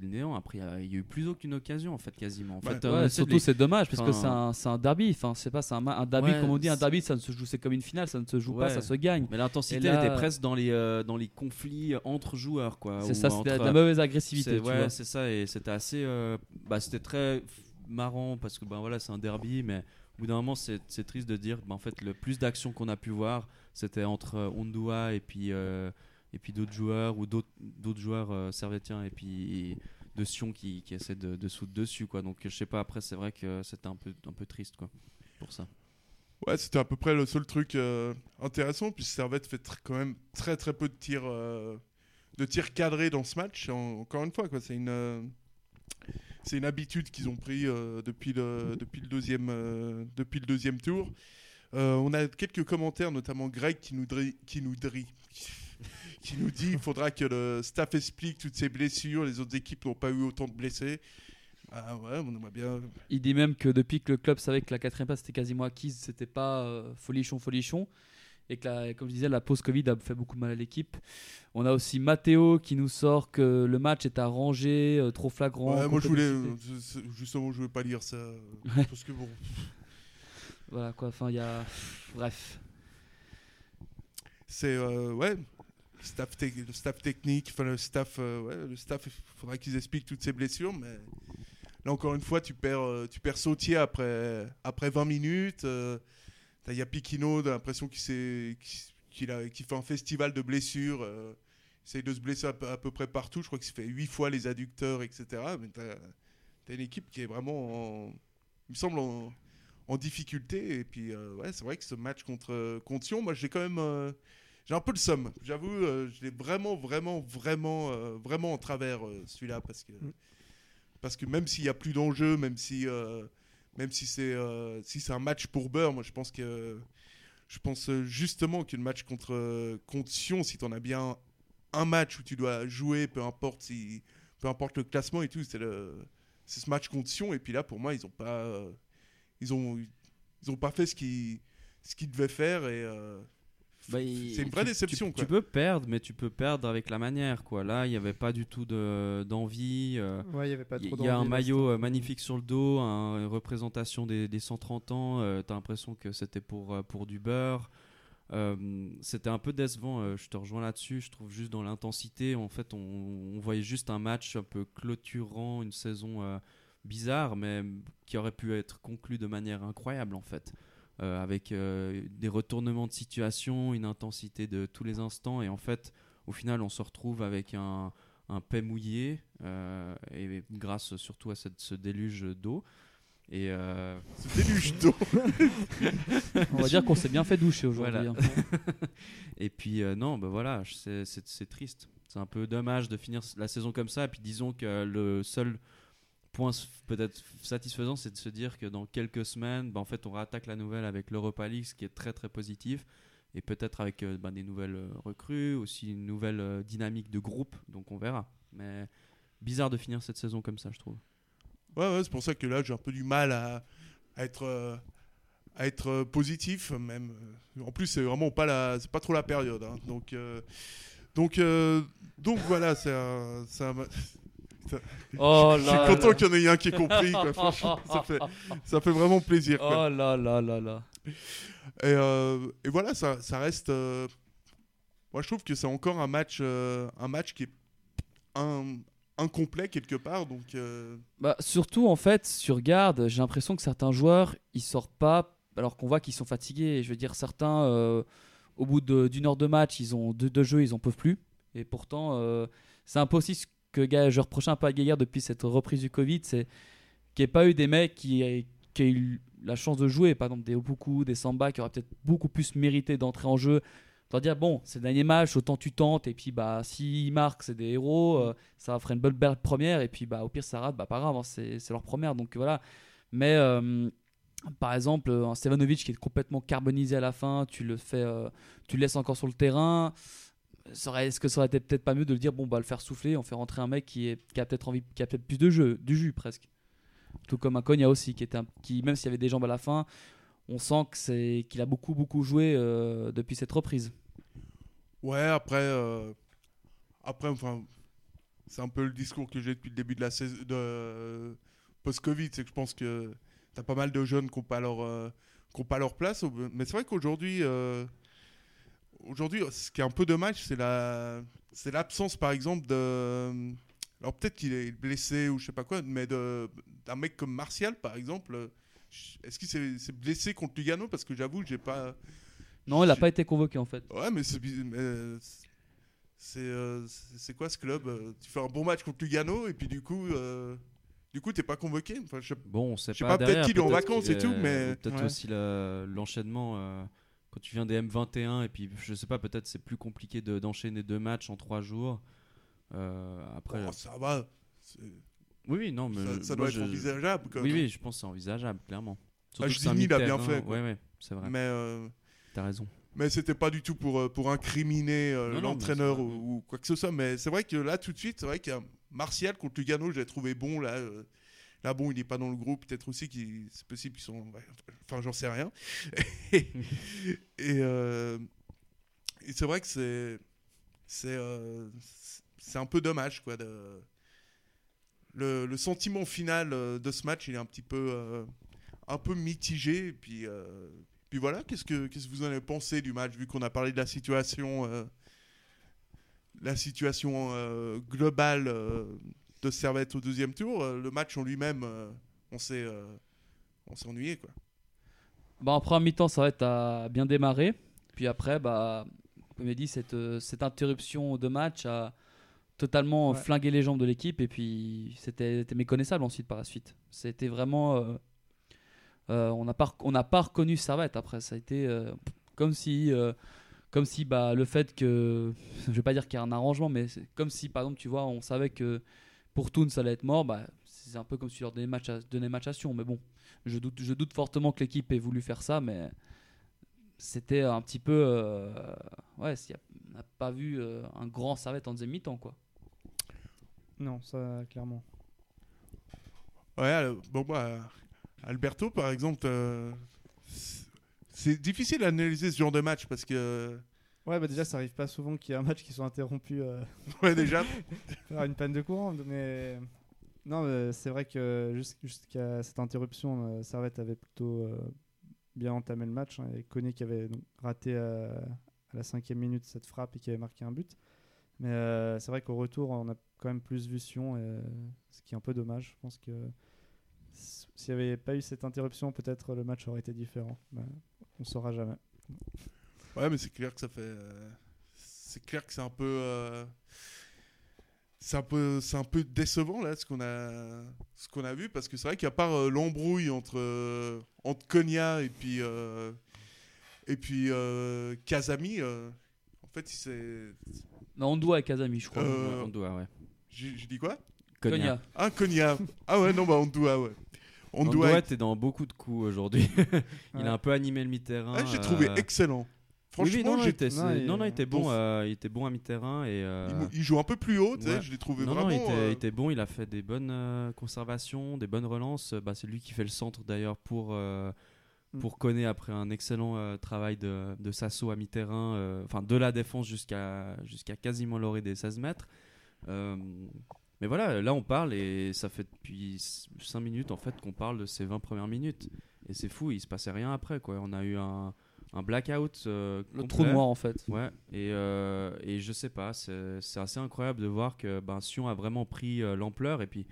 [0.00, 0.34] le néant.
[0.34, 2.58] Après, il y a- eu plus aucune occasion, en fait, quasiment.
[2.58, 4.12] En fait, Ouais, de surtout les- c'est dommage parce que
[4.52, 5.10] c'est un, derby.
[5.10, 7.46] Enfin, c'est pas un, derby Ouais, comme on dit un derby ça ne se joue
[7.46, 9.26] c'est comme une finale ça ne se joue pas ça se gagne.
[9.30, 12.78] Mais l'intensité était presque dans les, euh, dans les conflits entre joueurs.
[12.78, 13.00] quoi.
[13.02, 14.60] C'est ça c'était entre- la mauvaise agressivité.
[14.60, 16.02] Ouais, c'est ça, et c'était assez.
[16.04, 16.36] euh,
[16.68, 17.42] bah, c'était très
[17.88, 19.78] marrant parce que ben voilà, c'est un derby, mais
[20.18, 21.58] au bout d'un moment, c'est triste de dire.
[21.66, 25.20] ben, en fait, le plus d'action qu'on a pu voir, c'était entre euh, Ondua et
[25.20, 25.90] puis euh,
[26.32, 28.50] et puis d'autres joueurs ou d'autres joueurs euh,
[29.04, 29.76] et puis
[30.16, 32.22] de Sion qui, qui de, de sauter dessus quoi.
[32.22, 32.80] Donc je sais pas.
[32.80, 34.90] Après, c'est vrai que c'était un peu un peu triste quoi
[35.38, 35.66] pour ça.
[36.46, 38.90] Ouais, c'était à peu près le seul truc euh, intéressant.
[38.90, 41.76] Puis Servette fait quand même très très peu de tirs, euh,
[42.38, 43.68] de tirs cadrés dans ce match.
[43.68, 45.22] En- encore une fois, quoi, c'est une, euh,
[46.44, 49.48] c'est une habitude qu'ils ont pris depuis le depuis le deuxième
[50.16, 51.08] depuis le deuxième tour.
[51.72, 55.06] On a quelques commentaires, notamment Greg qui nous dri- qui nous drie.
[56.22, 59.84] Qui nous dit il faudra que le staff explique toutes ces blessures, les autres équipes
[59.86, 61.00] n'ont pas eu autant de blessés.
[61.72, 62.80] Ah ouais, on aimerait bien.
[63.10, 65.64] Il dit même que depuis que le club savait que la quatrième place était quasiment
[65.64, 67.86] acquise, c'était pas euh, folichon folichon.
[68.48, 70.54] Et que, la- comme je disais, la pause Covid a fait beaucoup de mal à
[70.56, 70.96] l'équipe.
[71.54, 75.78] On a aussi Matteo qui nous sort que le match est arrangé, euh, trop flagrant.
[75.78, 76.56] Ouais, moi je voulais euh,
[77.16, 78.38] justement je voulais pas lire ça euh,
[78.88, 79.28] parce que bon
[80.68, 81.64] Voilà quoi, enfin il y a.
[82.16, 82.58] Bref.
[84.48, 85.36] c'est euh, ouais
[86.02, 90.22] staff, le staff technique enfin le staff euh, le staff il faudra qu'ils expliquent toutes
[90.22, 90.98] ces blessures mais
[91.84, 95.98] là encore une fois tu perds euh, tu perds Sautier après après 20 minutes euh,
[96.64, 98.56] t'as Yapikino t'as l'impression qu'il
[99.30, 102.90] a qu'il fait un festival de blessures euh, il essaye de se blesser à, peu-
[102.90, 105.26] près partout je crois qu'il fait 8 fois les adducteurs etc
[105.60, 105.94] mais t'as
[106.68, 108.08] as une équipe qui est vraiment en,
[108.68, 109.32] il me semble en,
[109.88, 113.34] en difficulté et puis euh, ouais c'est vrai que ce match contre contre Sion moi
[113.34, 114.12] j'ai quand même euh,
[114.70, 118.56] j'ai un peu le somme, j'avoue, euh, je l'ai vraiment, vraiment, vraiment, euh, vraiment en
[118.56, 119.92] travers euh, celui-là parce que,
[121.00, 122.86] parce que même s'il y a plus d'enjeux, même si,
[123.76, 124.36] même si c'est,
[124.84, 126.80] si c'est un match pour beurre, moi je pense que,
[127.48, 131.16] je pense justement que match contre contre Sion, si tu en as bien
[131.72, 134.04] un match où tu dois jouer, peu importe si,
[134.38, 136.06] peu importe le classement et tout, c'est le,
[136.46, 137.34] c'est ce match contre Sion.
[137.34, 138.62] Et puis là pour moi ils ont pas,
[139.40, 139.80] ils ont,
[140.44, 141.40] ils ont pas fait ce qu'ils,
[141.82, 142.68] ce qu'ils devaient faire.
[142.68, 142.86] Et
[143.88, 145.24] Bah, il- c'est une vraie tu- déception, Tu, quoi.
[145.24, 147.42] tu peux perdre, mais tu peux perdre avec la manière.
[147.42, 147.64] Quoi.
[147.64, 149.94] Là, il n'y avait pas du tout de- d'envie.
[149.98, 152.36] euh, Ouais, il y avait pas Il trop y a un maillot euh, magnifique sur
[152.36, 155.20] le dos, un- une représentation des, des 130 ans.
[155.20, 157.70] euh, T'as l'impression que c'était pour, euh, pour du beurre.
[158.32, 161.00] Euh, c'était un peu décevant, euh, je te rejoins là-dessus.
[161.00, 162.78] Je trouve juste dans l'intensité, en fait, on,
[163.34, 166.38] on voyait juste un match un peu clôturant une saison euh,
[166.84, 167.64] bizarre, mais
[168.06, 170.52] qui aurait pu être conclu de manière incroyable, en fait.
[171.02, 175.40] Euh, avec euh, des retournements de situation, une intensité de tous les instants.
[175.40, 175.94] Et en fait,
[176.26, 177.90] au final, on se retrouve avec un,
[178.28, 182.62] un paix mouillé, euh, et grâce surtout à cette- ce déluge d'eau.
[183.32, 184.94] Et euh, Ce déluge d'eau.
[186.52, 187.92] On va dire qu'on s'est bien fait doucher aujourd'hui.
[187.92, 188.10] Voilà.
[188.10, 188.86] hein.
[189.38, 191.88] Et puis euh, non, bah voilà, c'est triste.
[192.08, 194.04] C'est un peu dommage de finir la saison comme ça.
[194.04, 195.58] Et puis disons que le seul
[196.32, 196.50] point
[196.86, 200.46] peut-être satisfaisant, c'est de se dire que dans quelques semaines, bah, en fait, on rattaque
[200.46, 202.86] la nouvelle avec l'Europa League, ce qui est très très positif.
[203.34, 207.20] Et peut-être avec euh, bah, des nouvelles euh, recrues, aussi une nouvelle euh, dynamique de
[207.20, 207.54] groupe.
[207.68, 208.28] Donc on verra.
[208.52, 208.88] Mais
[209.40, 210.96] bizarre de finir cette saison comme ça, je trouve.
[211.76, 213.64] Ouais, c'est pour ça que là, j'ai un peu du mal à,
[214.16, 214.80] être,
[215.54, 217.12] à être positif, même.
[217.60, 219.62] En plus, c'est vraiment pas la, c'est pas trop la période.
[219.62, 219.76] hein.
[219.86, 220.12] Donc,
[221.14, 221.40] donc,
[222.18, 223.44] donc voilà, c'est un-
[225.18, 226.14] Oh Je suis là content là.
[226.14, 227.12] qu'il y en ait un qui ait compris.
[227.12, 227.32] quoi.
[227.32, 228.18] Franchement, ça fait,
[228.64, 229.58] ça fait vraiment plaisir.
[229.58, 229.86] quoi.
[229.86, 230.82] Oh là là là là.
[231.06, 231.12] Et,
[231.86, 233.68] euh, et voilà, ça, ça reste.
[233.68, 234.06] euh,
[235.12, 237.50] Moi, je trouve que c'est encore un match, euh, un match qui est
[238.34, 238.78] un-
[239.18, 240.26] incomplet quelque part.
[240.26, 244.94] Donc, euh, Bah, surtout en fait sur garde, j'ai l'impression que certains joueurs ils sortent
[244.98, 246.82] pas alors qu'on voit qu'ils sont fatigués.
[246.82, 248.02] Je veux dire certains euh,
[248.56, 250.96] au bout de- d'une heure de match ils ont deux, deux jeux ils en peuvent
[250.96, 251.18] plus.
[251.54, 252.46] Et pourtant euh,
[252.86, 255.80] c'est un peu aussi ce que je reprochais un peu à Gaillard depuis cette reprise
[255.80, 256.46] du Covid, c'est
[257.14, 258.46] qu'il n'y ait pas eu des mecs qui aient,
[258.78, 262.28] eu la chance de jouer, par exemple des Opoku, des Samba qui auraient peut-être beaucoup
[262.28, 263.60] plus mérité d'entrer en jeu.
[264.10, 267.44] Va dire bon c'est le dernier match autant tu tentes et puis bah s'ils marquent
[267.44, 270.42] c'est des héros euh, ça ferait une bonne belle première et puis bah au pire
[270.42, 272.60] ça rate bah pas grave hein, c'est leur première donc voilà.
[273.12, 273.88] Mais euh,
[274.58, 278.28] par exemple un Stevanovic qui est complètement carbonisé à la fin tu le fais euh,
[278.66, 279.92] tu le laisses encore sur le terrain
[280.66, 282.80] est-ce que ça aurait été peut-être pas mieux de le dire bon bah le faire
[282.80, 285.24] souffler on fait rentrer un mec qui, est, qui a peut-être envie qui a peut-être
[285.24, 286.48] plus de jeu du jus presque
[287.28, 289.44] tout comme un Konya aussi qui était un- qui même s'il y avait des jambes
[289.44, 289.86] à la fin
[290.48, 293.92] on sent que c'est qu'il a beaucoup beaucoup joué euh, depuis cette reprise
[295.02, 296.12] ouais, après, euh,
[297.04, 297.62] après, enfin,
[298.46, 301.36] c'est un peu le discours que j'ai depuis le début de la saison de
[301.82, 303.14] post-Covid, c'est que je pense que
[303.54, 305.08] t'as pas mal de jeunes qui n'ont pas leur, euh,
[305.54, 306.24] qui ont pas leur place.
[306.52, 307.86] Mais c'est vrai qu'aujourd'hui, euh,
[309.04, 313.52] aujourd'hui, ce qui est un peu dommage, c'est la, c'est l'absence, par exemple, de,
[314.00, 316.48] alors peut-être qu'il est blessé ou je sais pas quoi, mais de,
[316.86, 318.50] d'un mec comme Martial, par exemple.
[319.22, 320.88] Est-ce qu'il s'est s'est blessé contre Lugano?
[320.88, 321.94] Parce que j'avoue, j'ai pas.
[322.66, 325.16] non il a j'ai- pas été convoqué en fait Ouais, mais c'est euh,
[326.16, 329.46] c'est euh, c'est c'est quoi ce club euh, Tu fais un bon match contre Lugano
[329.46, 330.56] et puis du coup, euh,
[331.14, 332.00] du coup, t'es pas convoqué?
[332.02, 333.16] Enfin, je Bon, on sait Je sais pas.
[333.16, 335.04] pas, peut-être qu'il est en vacances et tout, mais- Peut-être Ouais.
[335.04, 336.54] aussi le- l'enchaînement.
[336.56, 336.84] euh,
[337.30, 340.38] quand tu viens des M21 et puis je sais pas, peut-être c'est plus compliqué de-
[340.38, 342.00] d'enchaîner deux matchs en trois jours.
[342.74, 344.26] Euh, après, Oh, ça va.
[344.80, 344.92] oui,
[345.48, 347.28] oui, non, mais Ça, doit être envisageable.
[347.30, 348.98] Quoi, Oui, oui, je pense que c'est envisageable, clairement.
[349.32, 350.56] Surtout un Jimmy l'a bien fait, quoi.
[350.56, 351.28] Ouais, ouais, c'est vrai.
[351.30, 351.88] Mais, euh,
[352.34, 352.66] T'as raison.
[352.94, 356.66] mais c'était pas du tout pour, euh, pour incriminer euh, l'entraîneur ou, ou quoi que
[356.66, 356.92] ce soit.
[356.92, 359.60] Mais c'est vrai que là, tout de suite, c'est vrai qu'il y a Martial contre
[359.60, 360.60] Lugano, j'ai trouvé bon.
[360.60, 360.76] Là,
[361.64, 362.66] là, bon, il est pas dans le groupe.
[362.66, 364.24] Peut-être aussi qu'il c'est possible qu'ils sont.
[364.84, 365.50] Enfin, j'en sais rien.
[366.32, 366.46] et
[367.38, 368.18] euh,
[369.26, 370.18] et c'est vrai que c'est.
[370.86, 371.68] C'est euh,
[372.38, 373.36] c'est un peu dommage, quoi.
[373.36, 373.80] De...
[375.14, 378.24] Le, le sentiment final euh, de ce match, il est un petit peu, euh,
[378.88, 379.88] un peu mitigé.
[379.88, 380.26] Et puis,
[381.10, 383.50] puis voilà, qu'est-ce que, qu'est-ce que vous en avez pensé du match, vu qu'on a
[383.50, 384.68] parlé de la situation,
[386.40, 388.84] la situation euh, globale euh,
[389.42, 390.62] de Servette au deuxième tour.
[390.62, 391.90] euh, le match en lui-même, euh,
[392.32, 392.86] on s'est, euh,
[393.66, 394.30] on s'est ennuyé, quoi.
[395.40, 397.54] Bah, en première mi-temps, ça va être à bien démarrer.
[397.94, 398.84] Puis après, bah,
[399.36, 401.94] comme il dit, cette, cette interruption de match a
[402.58, 403.16] totalement Ouais.
[403.16, 404.20] flingué les jambes de l'équipe.
[404.20, 406.76] Et puis, c'était c'était méconnaissable ensuite par la suite.
[406.90, 407.76] C'était vraiment.
[407.76, 407.94] euh,
[409.10, 411.20] euh, on n'a pas, on n'a pas reconnu Servette après.
[411.20, 411.92] Ça a été euh,
[412.36, 412.92] comme si.
[412.92, 413.12] euh,
[413.70, 415.32] comme si bah, le fait que.
[415.66, 417.88] Je vais pas dire qu'il y a un arrangement, mais comme si, par exemple, tu
[417.88, 418.82] vois, on savait que
[419.34, 420.24] pour Toon, ça allait être mort.
[420.24, 422.74] Bah, c'est un peu comme si tu leur donnais match à, donnais match à Sion.
[422.74, 422.98] Mais bon,
[423.46, 425.90] je doute, je doute fortement que l'équipe ait voulu faire ça, mais
[426.98, 427.92] c'était un petit peu.
[428.06, 428.52] euh,
[429.18, 429.34] ouais,
[429.92, 432.34] on n'a pas vu euh, un grand Servette en deuxième mi-temps, quoi.
[433.78, 434.82] Non, ça, clairement.
[436.58, 437.60] Ouais, bon, bah,
[438.22, 439.72] Alberto, par exemple, euh,
[440.26, 440.66] c'est-
[441.14, 443.58] c'est difficile d'analyser ce genre de match parce que,
[444.06, 446.40] Ouais, bah déjà, ça arrive pas souvent qu'il y ait un match qui soit interrompu
[446.40, 446.62] euh,
[447.02, 447.44] ouais, déjà,
[448.08, 449.58] par une panne de courant, mais
[450.26, 454.58] non, mais c'est vrai que jus- jusqu'à cette interruption, euh, Servette avait plutôt euh,
[455.36, 458.18] bien entamé le match hein, et Koné qui avait donc raté euh,
[458.72, 460.76] à la cinquième minute cette frappe et qui avait marqué un but.
[461.38, 464.40] Mais c'est vrai qu'au retour, on a quand même plus vu Sion, et,
[464.90, 465.70] ce qui est un peu dommage.
[465.70, 466.12] Je pense que
[467.12, 470.36] s'il n'y avait pas eu cette interruption, peut-être le match aurait été différent.
[470.52, 470.60] Mais
[471.18, 471.76] on saura jamais.
[472.96, 474.30] Ouais, mais c'est clair que ça fait, euh,
[474.74, 476.44] c'est clair que c'est un peu, euh,
[477.98, 480.30] c'est un peu c'est un peu décevant là ce qu'on a
[480.96, 484.46] ce qu'on a vu parce que c'est vrai qu'à part euh, l'embrouille entre euh, entre
[484.46, 485.92] Konya et puis euh,
[486.86, 488.88] et puis euh, Kazami euh,
[489.42, 490.32] en fait il s'est
[490.96, 492.02] Non, Ondoa et Kazami, je crois.
[492.02, 492.86] Euh, On doit, ouais.
[493.28, 493.98] j'ai dit quoi?
[494.40, 494.80] Konya.
[494.94, 496.92] Ah Konya ah ouais non bah on doit ouais
[497.52, 499.50] on On doit doit être dans beaucoup de coups aujourd'hui.
[500.14, 500.26] il Ouais.
[500.26, 501.34] a un peu animé le mi-terrain.
[501.36, 501.94] Ah, j'ai trouvé euh,
[502.98, 504.64] excellent oui, oui, franchement non, non, il était, non, il- non, non, il était bon,
[504.70, 506.22] euh, il était bon à mi-terrain et.
[506.24, 507.80] euh, il, joue un peu plus haut ouais.
[507.82, 509.66] je l'ai trouvé non, non, vraiment il était, euh, il était bon, il a fait
[509.66, 512.14] des bonnes conservations, des bonnes relances.
[512.14, 514.32] Bah, c'est lui qui fait le centre d'ailleurs pour, euh,
[514.92, 514.98] Mm.
[514.98, 519.68] pour Koné après un excellent travail de, de Sasso à mi-terrain, enfin de la défense
[519.68, 522.08] jusqu'à jusqu'à quasiment l'orée des 16 mètres.
[523.80, 525.96] Mais voilà, là on parle et ça fait depuis
[526.38, 528.68] 5 minutes en fait qu'on parle de ces 20 premières minutes.
[529.08, 530.58] Et c'est fou, il se passait rien après quoi.
[530.60, 531.32] On a eu un,
[531.72, 532.42] un blackout.
[532.46, 533.76] euh, Le trou noir, en fait.
[533.88, 538.00] Ouais, et, euh, et je sais pas, c'est c'est assez incroyable de voir que ben,
[538.00, 539.86] Sion a vraiment pris euh, l'ampleur et puis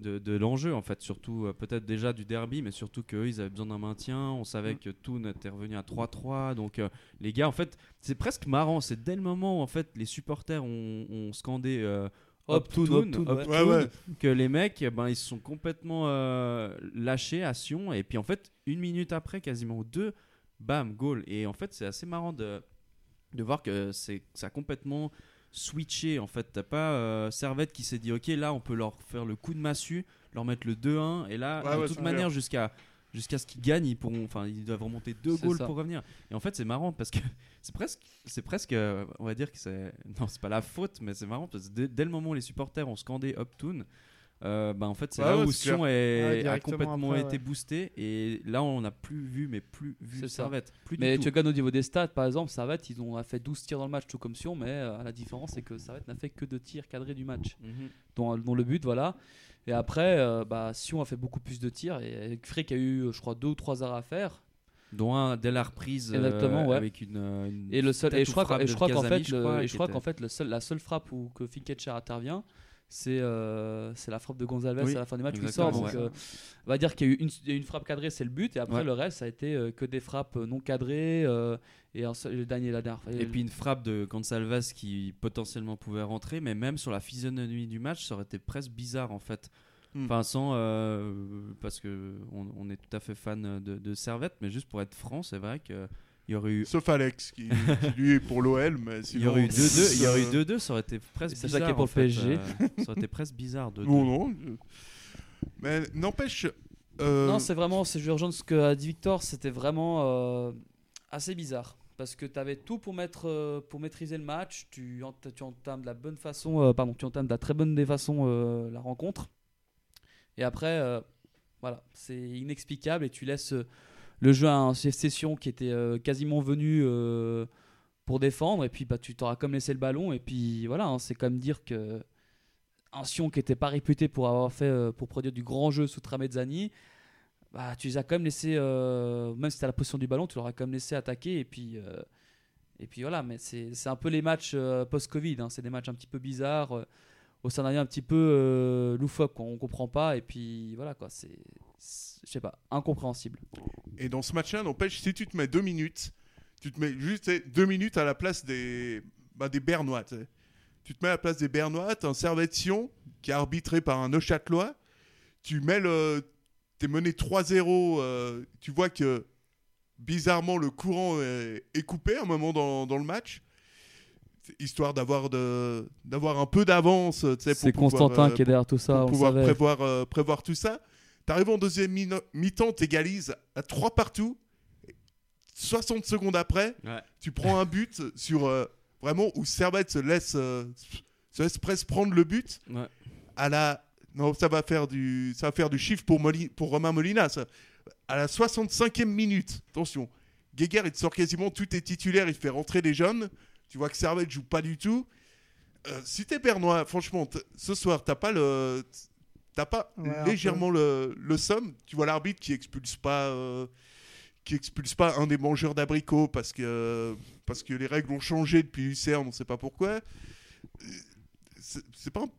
[0.00, 3.40] de, de l'enjeu en fait, surtout euh, peut-être déjà du derby, mais surtout qu'eux ils
[3.40, 4.18] avaient besoin d'un maintien.
[4.32, 4.78] On savait Mm.
[4.78, 6.88] que Toon était revenu à 3-3, donc euh,
[7.20, 8.80] les gars en fait, c'est presque marrant.
[8.80, 12.08] C'est dès le moment où en fait les supporters ont, ont scandé euh,
[12.48, 13.62] Hop, Toon, Toon, hop, Toon, hop, ouais.
[13.62, 13.86] Ouais,
[14.18, 17.90] que les mecs, ben, ils se sont complètement euh, lâchés à Sion.
[17.92, 20.12] Et puis en fait, une minute après, quasiment ou deux,
[20.64, 21.22] bam, goal.
[21.26, 22.62] Et en fait, c'est assez marrant de,
[23.32, 25.10] de voir que c'est ça a complètement
[25.50, 26.18] switché.
[26.18, 29.24] En fait, t'as pas euh, Servette qui s'est dit, ok, là, on peut leur faire
[29.24, 31.28] le coup de massue, leur mettre le 2-1.
[31.30, 32.72] Et là, Ouais, de ouais, toute manière, jusqu'à
[33.12, 35.66] jusqu'à ce qu'ils gagnent, ils pourront, enfin, ils doivent remonter deux goals ça.
[35.66, 36.02] pour revenir.
[36.32, 37.20] Et en fait, c'est marrant parce que
[37.62, 41.00] c'est presque, c'est presque, euh, on va dire que c'est, non, c'est pas la faute,
[41.00, 43.84] mais c'est marrant parce que dès, dès le moment où les supporters ont scandé Uptoon,
[44.44, 47.20] euh, bah en fait c'est Ouais, là ouais, où Sion est- Ouais, a complètement après,
[47.22, 47.38] été ouais.
[47.38, 50.28] boosté et là on n'a plus vu mais plus vu.
[50.28, 53.22] Servette plus Mais du tu regardes au niveau des stats, par exemple, Servette, ils ont
[53.22, 55.78] fait 12 tirs dans le match, tout comme Sion, mais euh, la différence, c'est que
[55.78, 57.88] Servette n'a fait que 2 tirs cadrés du match, Mhm.
[58.16, 59.14] dont, dont le but, voilà.
[59.66, 63.00] Et après, euh, bah, Sion a fait beaucoup plus de tirs, et Frick a eu,
[63.04, 64.42] euh, je crois, 2 ou 3 arrêts à faire.
[64.92, 66.76] dont un dès la reprise euh, ouais.
[66.76, 69.02] avec une, une Et, le seul, et je crois, frappe et de je crois qu'en
[69.02, 70.78] fait, je le- crois, et qui je crois était- qu'en fait le seul, la seule
[70.78, 72.44] frappe où que Finketcher intervient,
[72.88, 75.46] c'est euh, c'est la frappe de Gonzalez Oui, à la fin du match où il
[75.46, 75.82] exactement, sort.
[75.82, 75.96] Donc, ouais.
[76.00, 76.08] euh,
[76.66, 78.10] on va dire qu'il y a eu une, il y a eu une frappe cadrée,
[78.10, 78.84] c'est le but, et après Ouais.
[78.84, 81.56] le reste, ça a été euh, que des frappes non cadrées euh,
[81.94, 83.02] et un le dernier la dernière.
[83.20, 87.66] Et puis une frappe de Gonçalves qui potentiellement pouvait rentrer, mais même sur la physionomie
[87.66, 89.50] du match, ça aurait été presque bizarre en fait.
[89.94, 90.04] Hmm.
[90.06, 90.52] Enfin, sans.
[90.54, 94.68] euh, parce que on, on est tout à fait fan de, de Servette, mais juste
[94.68, 95.60] pour être franc, c'est vrai
[96.32, 96.64] y aurait eu.
[96.64, 99.94] sauf Alex qui, qui, lui est pour l'OL mais Il y sinon, aurait eu 2-2,
[99.96, 101.60] il y aurait eu euh, 2-2, ça aurait été presque Et c'est bizarre.
[101.60, 102.32] ça qui est pour le PSG.
[102.32, 103.84] euh, ça aurait été presque bizarre de.
[103.84, 104.34] non non
[105.60, 106.46] mais n'empêche
[107.00, 110.02] euh, Non, c'est vraiment, c'est je vais rejoindre ce qu'a dit Victor, c'était vraiment
[110.48, 110.52] euh,
[111.10, 111.76] assez bizarre.
[111.96, 115.02] Parce que tu avais tout pour, mettre, euh, pour maîtriser le match, tu,
[115.36, 117.86] tu entames de la bonne façon, euh, pardon, tu entames de la très bonne des
[117.86, 119.30] façons euh, la rencontre.
[120.36, 121.00] Et après, euh,
[121.60, 123.64] voilà, c'est inexplicable et tu laisses euh,
[124.20, 127.46] le jeu à un session qui était euh, quasiment venu euh,
[128.06, 130.98] pour défendre et puis bah, tu t'auras comme laissé le ballon et puis voilà, hein,
[130.98, 132.02] c'est comme dire que
[132.92, 135.86] un Sion qui n'était pas réputé pour avoir fait euh, pour produire du grand jeu
[135.86, 136.70] sous Tramezzani,
[137.52, 140.26] bah, tu les as quand même laissé, même si tu as la position du ballon,
[140.26, 141.38] tu leur as quand même laissé attaquer.
[141.38, 141.76] Et puis,
[142.80, 144.56] et puis voilà, mais c'est un peu les matchs
[144.90, 145.36] post-Covid.
[145.38, 145.48] hein.
[145.48, 146.84] c'est des matchs un petit peu bizarres,
[147.44, 149.44] au scénario un petit peu euh, loufoque, quoi.
[149.44, 150.16] on comprend pas.
[150.16, 151.38] Et puis voilà, quoi, c'est,
[152.26, 153.38] je sais pas, incompréhensible.
[153.98, 156.12] Et dans ce match-là, n'empêche, si tu te mets deux minutes,
[156.60, 159.02] tu te mets juste deux minutes à la place des,
[159.36, 160.04] bah, des Bernois.
[160.84, 164.08] tu te mets à la place des Bernois, un Servettion qui est arbitré par un
[164.08, 164.74] Neuchâtelois.
[165.42, 166.26] Tu mets le.
[166.78, 167.98] T'es mené 3-0.
[168.00, 169.26] euh, tu vois que
[169.98, 173.42] bizarrement le courant est, est coupé à un moment dans, dans le match.
[174.58, 177.20] Histoire d'avoir de, d'avoir un peu d'avance.
[177.20, 179.32] tu sais, pour C'est pouvoir, Constantin euh, qui est derrière tout ça, pour on pouvoir
[179.32, 179.44] savait.
[179.44, 180.80] prévoir, euh, prévoir tout ça.
[181.26, 184.36] T'arrives en deuxième mi- mi-temps, t'égalises à 3 partout.
[185.54, 187.00] 60 secondes après, Ouais.
[187.20, 188.66] tu prends un but sur euh,
[189.00, 190.64] vraiment où Servette se laisse, euh,
[191.30, 192.86] se laisse presque prendre le but Ouais.
[193.36, 193.84] à la
[194.16, 197.28] non ça va faire du ça va faire du chiffre pour Moli- pour Romain Molina
[197.28, 197.46] ça.
[198.08, 200.08] à la 65e minute attention
[200.54, 203.28] Guéguer il te sort quasiment tous tes titulaires il fait rentrer les jeunes
[203.74, 205.04] tu vois que Servette joue pas du tout.
[205.88, 208.84] Euh, si t'es Bernois franchement ce soir t'as pas le
[209.56, 211.74] t'as pas Ouais, légèrement le, le somme.
[211.84, 213.66] Tu vois l'arbitre qui expulse pas euh,
[214.44, 218.62] qui expulse pas un des mangeurs d'abricots parce que parce que les règles ont changé
[218.62, 219.88] depuis UCR on sait pas pourquoi.
[219.88, 220.00] Euh,
[221.60, 222.30] c'est pas un-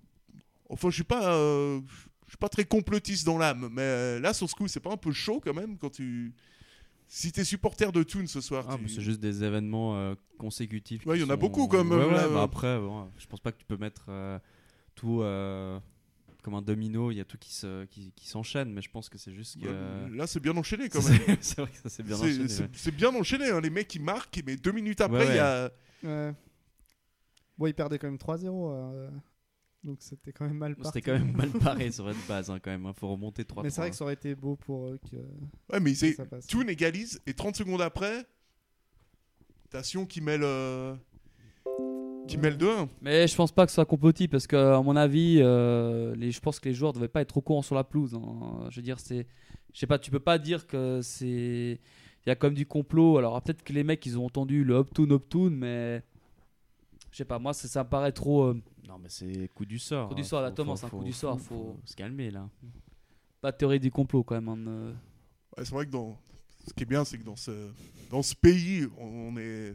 [0.69, 1.81] enfin je suis pas euh,
[2.27, 4.97] je suis pas très complotiste dans l'âme mais là sur ce coup c'est pas un
[4.97, 6.33] peu chaud quand même quand tu
[7.07, 10.15] si t'es supporter de Toon ce soir Ah, tu- bah, c'est juste des événements euh,
[10.37, 11.05] consécutifs.
[11.05, 12.43] Ouais, il y en a beaucoup, quand même, Ouais, ouais, là, bah euh.
[12.43, 14.39] après, bon, je pense pas que tu peux mettre euh,
[14.95, 15.79] tout euh,
[16.41, 19.09] comme un domino, il y a tout qui se qui, qui s'enchaîne, mais je pense
[19.09, 21.19] que c'est juste que Ouais, Là, c'est bien enchaîné quand même.
[21.27, 22.47] c'est c'est vrai que ça s'est bien C'est- enchaîné.
[22.47, 22.69] c'est ouais.
[22.73, 23.49] c'est bien enchaîné.
[23.49, 23.61] hein.
[23.61, 25.71] Les mecs, ils marquent, mais deux minutes après, Ouais, il y a.
[26.03, 26.33] Ouais.
[27.57, 29.09] Bon, il perdait quand même 3-0.
[29.85, 30.99] Euh, Donc c'était quand même mal parti.
[30.99, 32.85] C'était quand même mal paré sur une base hein, quand même.
[32.87, 35.15] Il faut remonter 3 Mais c'est vrai que ça aurait été beau pour eux que,
[35.73, 36.47] Ouais, mais que ça passe.
[36.47, 38.25] Toon égalise et 30 secondes après,
[39.69, 40.95] t'as Sion qui met le.
[42.27, 42.87] qui met le 2-1.
[43.01, 46.31] Mais je pense pas que ce soit complotis parce que, à mon avis, euh, les,
[46.31, 48.13] je pense que les joueurs devaient pas être trop courants sur la pelouse.
[48.15, 48.67] hein.
[48.69, 49.27] Je veux dire, c'est,
[49.73, 51.79] je sais pas, tu peux pas dire que c'est,
[52.25, 53.17] il y a comme du complot.
[53.17, 56.01] Alors peut-être que les mecs ils ont entendu le up tune up tune, mais
[57.11, 57.37] je sais pas.
[57.39, 58.43] Moi, ça, ça me paraît trop.
[58.45, 60.09] euh, Non, mais c'est coup du sort.
[60.09, 60.25] Coup du hein.
[60.25, 62.29] sort, là, Faut- Thomas, c'est un coup faut- du sort, faut- faut- faut se calmer
[62.31, 62.47] là.
[63.41, 64.47] pas de théorie du complot quand même.
[64.49, 64.91] hein, euh.
[65.57, 66.17] Ouais, c'est vrai que dans.
[66.67, 67.51] Ce qui est bien, c'est que dans ce,
[68.09, 69.73] dans ce pays, on est.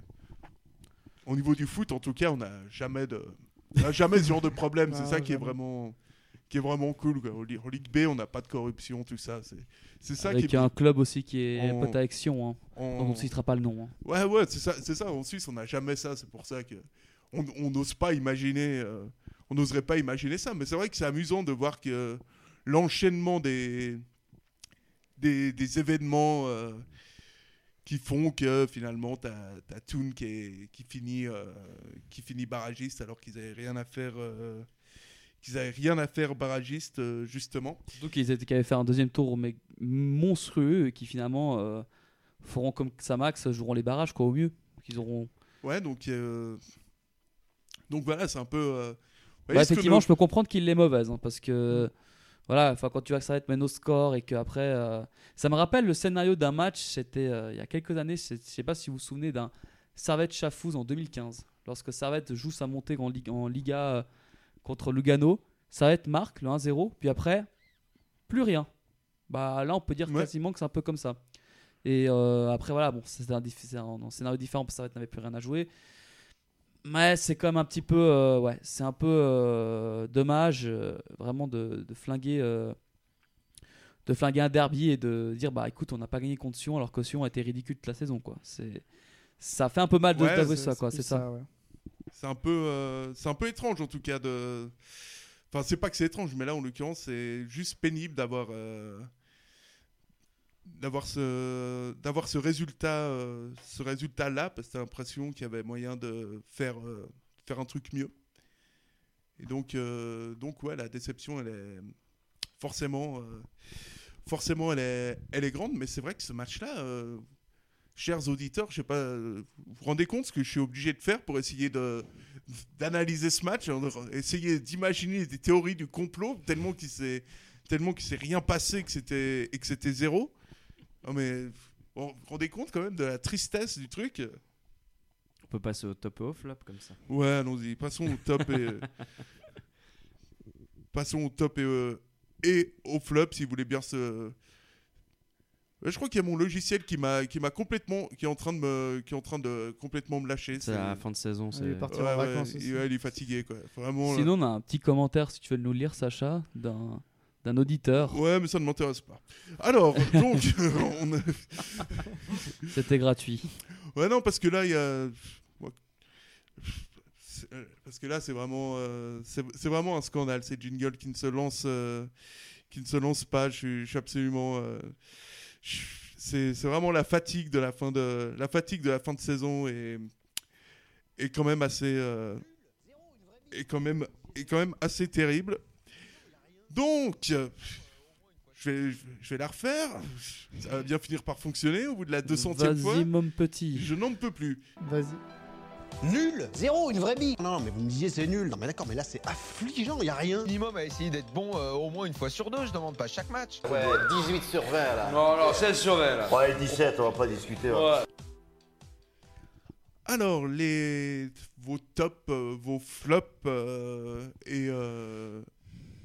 [1.26, 3.22] Au niveau du foot, en tout cas, on n'a jamais de.
[3.76, 4.92] On n'a jamais ce genre de problème.
[4.92, 5.94] c'est Ah, ça qui est vraiment.
[6.48, 7.20] Qui est vraiment cool.
[7.20, 7.30] quoi.
[7.32, 9.40] En Ligue- B, on n'a pas de corruption, tout ça.
[9.44, 9.56] C'est
[10.00, 10.58] c'est ça Avec qui est.
[10.58, 13.54] un club aussi qui est En- pote avec Sion, hein, en- on ne citera pas
[13.54, 13.84] le nom.
[13.84, 13.88] hein.
[14.04, 15.12] Ouais, ouais, c'est ça, c'est ça.
[15.12, 16.16] En Suisse, on n'a jamais ça.
[16.16, 16.74] C'est pour ça que
[17.32, 18.80] on n'ose pas imaginer.
[18.80, 19.04] euh,
[19.48, 20.54] on n'oserait pas imaginer ça.
[20.54, 22.18] Mais c'est vrai que c'est amusant de voir que
[22.64, 23.98] l'enchaînement des,
[25.18, 26.72] des des événements euh,
[27.84, 29.34] qui font que finalement t'as
[29.74, 31.44] as Toon qui est- qui finit euh,
[32.10, 34.12] qui finit barragiste alors qu'ils avaient rien à faire.
[34.16, 34.62] euh,
[35.42, 37.78] qu'ils avaient rien à faire barragiste justement.
[37.88, 41.82] Surtout qu'ils étaient- qu'ils avaient fait un deuxième tour mais monstrueux et qui finalement
[42.44, 44.52] feront comme Samax, joueront les barrages quoi au mieux.
[44.84, 45.28] Qu'ils auront.
[45.62, 46.08] Ouais, donc
[47.90, 48.56] donc voilà, c'est un peu.
[48.58, 48.92] euh,
[49.48, 51.90] Bah, effectivement, le- je peux comprendre qu'il est mauvaise hein, parce que
[52.46, 55.02] voilà, quand tu vois que ça va être au score et qu'après, euh,
[55.36, 56.80] ça me rappelle le scénario d'un match.
[56.80, 58.16] C'était euh, il y a quelques années.
[58.16, 59.50] Je sais pas si vous vous souvenez d'un
[59.94, 64.02] Servette Chafouz en 2015, lorsque Servette joue sa montée en, Liga euh,
[64.62, 65.40] contre Lugano.
[65.68, 67.44] Servette marque le 1-0, puis après
[68.28, 68.66] plus rien.
[69.28, 70.20] Bah là, on peut dire Ouais.
[70.22, 71.14] quasiment que c'est un peu comme ça.
[71.84, 74.76] Et euh, après voilà, bon, c'est un, diff- c'est un- un scénario différent parce que
[74.76, 75.68] Servette n'avait plus rien à jouer.
[76.84, 80.98] Mais c'est quand même un petit peu, euh, ouais, c'est un peu euh, dommage, euh,
[81.18, 82.38] vraiment de, de flinguer,
[84.06, 86.76] de flinguer un derby et de dire bah écoute, on n'a pas gagné contre Sion
[86.76, 88.36] alors que Sion a été ridicule toute la saison quoi.
[88.42, 88.82] C'est,
[89.38, 91.30] ça fait un peu mal de Ouais, d'avouer C'est- ça quoi, c'est ça.
[91.30, 91.40] ouais.
[92.12, 94.68] C'est un peu, c'est un peu étrange en tout cas de.
[95.52, 98.48] Enfin, c'est pas que c'est étrange, mais là en l'occurrence, c'est juste pénible d'avoir,
[100.78, 105.44] d'avoir ce, d'avoir ce résultat, euh, ce résultat là, parce que t'as l'impression qu'il y
[105.44, 107.08] avait moyen de faire, euh,
[107.46, 108.10] faire un truc mieux.
[109.38, 111.78] Et donc, euh, donc ouais, la déception, elle est
[112.58, 113.22] forcément,
[114.28, 115.72] forcément, elle est, elle est grande.
[115.74, 116.78] Mais c'est vrai que ce match-là.
[116.80, 117.18] euh,
[117.96, 121.02] Chers auditeurs, je sais pas, vous vous rendez compte ce que je suis obligé de
[121.02, 122.02] faire pour essayer de
[122.78, 123.78] d'analyser ce match, hein,
[124.12, 127.24] essayer d'imaginer des théories du complot tellement qu'il s'est
[127.68, 130.32] tellement qu'il s'est rien passé que c'était que c'était zéro.
[131.06, 131.52] Non mais vous
[131.94, 134.22] vous rendez compte quand même de la tristesse du truc?
[135.44, 136.94] On peut passer au top et au flop comme ça.
[137.08, 138.80] Ouais, allons-y, passons au top et euh,
[140.92, 142.00] passons au top et, euh,
[142.42, 144.30] et au flop si vous voulez bien se
[145.82, 148.34] je crois qu'il y a mon logiciel qui m'a qui m'a complètement qui est en
[148.34, 150.60] train de me qui est en train de complètement me lâcher.
[150.60, 151.48] C'est la fin de saison.
[151.52, 153.56] Il est C'est parti Ouais, en ouais, vacances il- ouais, il est fatigué quoi.
[153.76, 154.12] Vraiment.
[154.12, 154.18] là.
[154.18, 157.02] Sinon, on a un petit commentaire si tu veux nous lire, Sacha, d'un
[157.44, 158.14] d'un auditeur.
[158.18, 159.20] Ouais, mais ça ne m'intéresse pas.
[159.58, 160.42] Alors, donc,
[161.00, 161.10] on
[162.74, 163.42] C'était gratuit.
[163.96, 164.78] ouais, non, parce que là, il y a.
[164.78, 165.10] euh,
[167.84, 170.42] Parce que là, c'est vraiment, euh, c'est vraiment un scandale.
[170.42, 172.06] Ces jingles qui ne se lancent, euh,
[172.68, 173.48] qui ne se lancent pas.
[173.50, 174.58] Je suis, je suis absolument.
[174.58, 174.78] euh,
[176.16, 179.66] c'est vraiment la fatigue de la fin de la fatigue de la fin de saison
[179.68, 179.98] et
[181.18, 182.36] est quand même assez euh,
[183.52, 185.58] est quand même est quand même assez terrible.
[186.70, 187.48] Donc, euh,
[188.54, 189.88] je vais, je vais la refaire.
[190.60, 192.94] Ça va bien finir par fonctionner au bout de la 200e fois.
[192.94, 193.78] Vas-y, mon petit.
[193.84, 194.60] Je n'en peux plus.
[194.90, 195.04] Vas-y.
[196.04, 198.48] Nul Zéro, une vraie bille Non, mais vous me disiez c'est nul.
[198.48, 200.44] Non, mais d'accord, mais là c'est affligeant, y a rien.
[200.44, 203.06] minimum à essayer d'être bon euh, au moins une fois sur deux, je demande pas
[203.08, 203.60] chaque match.
[203.68, 203.82] Ouais,
[204.24, 205.10] 18 sur 20 là.
[205.12, 206.32] Non, non, 16 sur 20 là.
[206.34, 207.68] Ouais, 17, on va pas discuter.
[207.70, 208.04] hein.
[210.06, 211.28] Alors, les,
[211.58, 215.42] vos tops, euh, vos flops, euh, et, euh,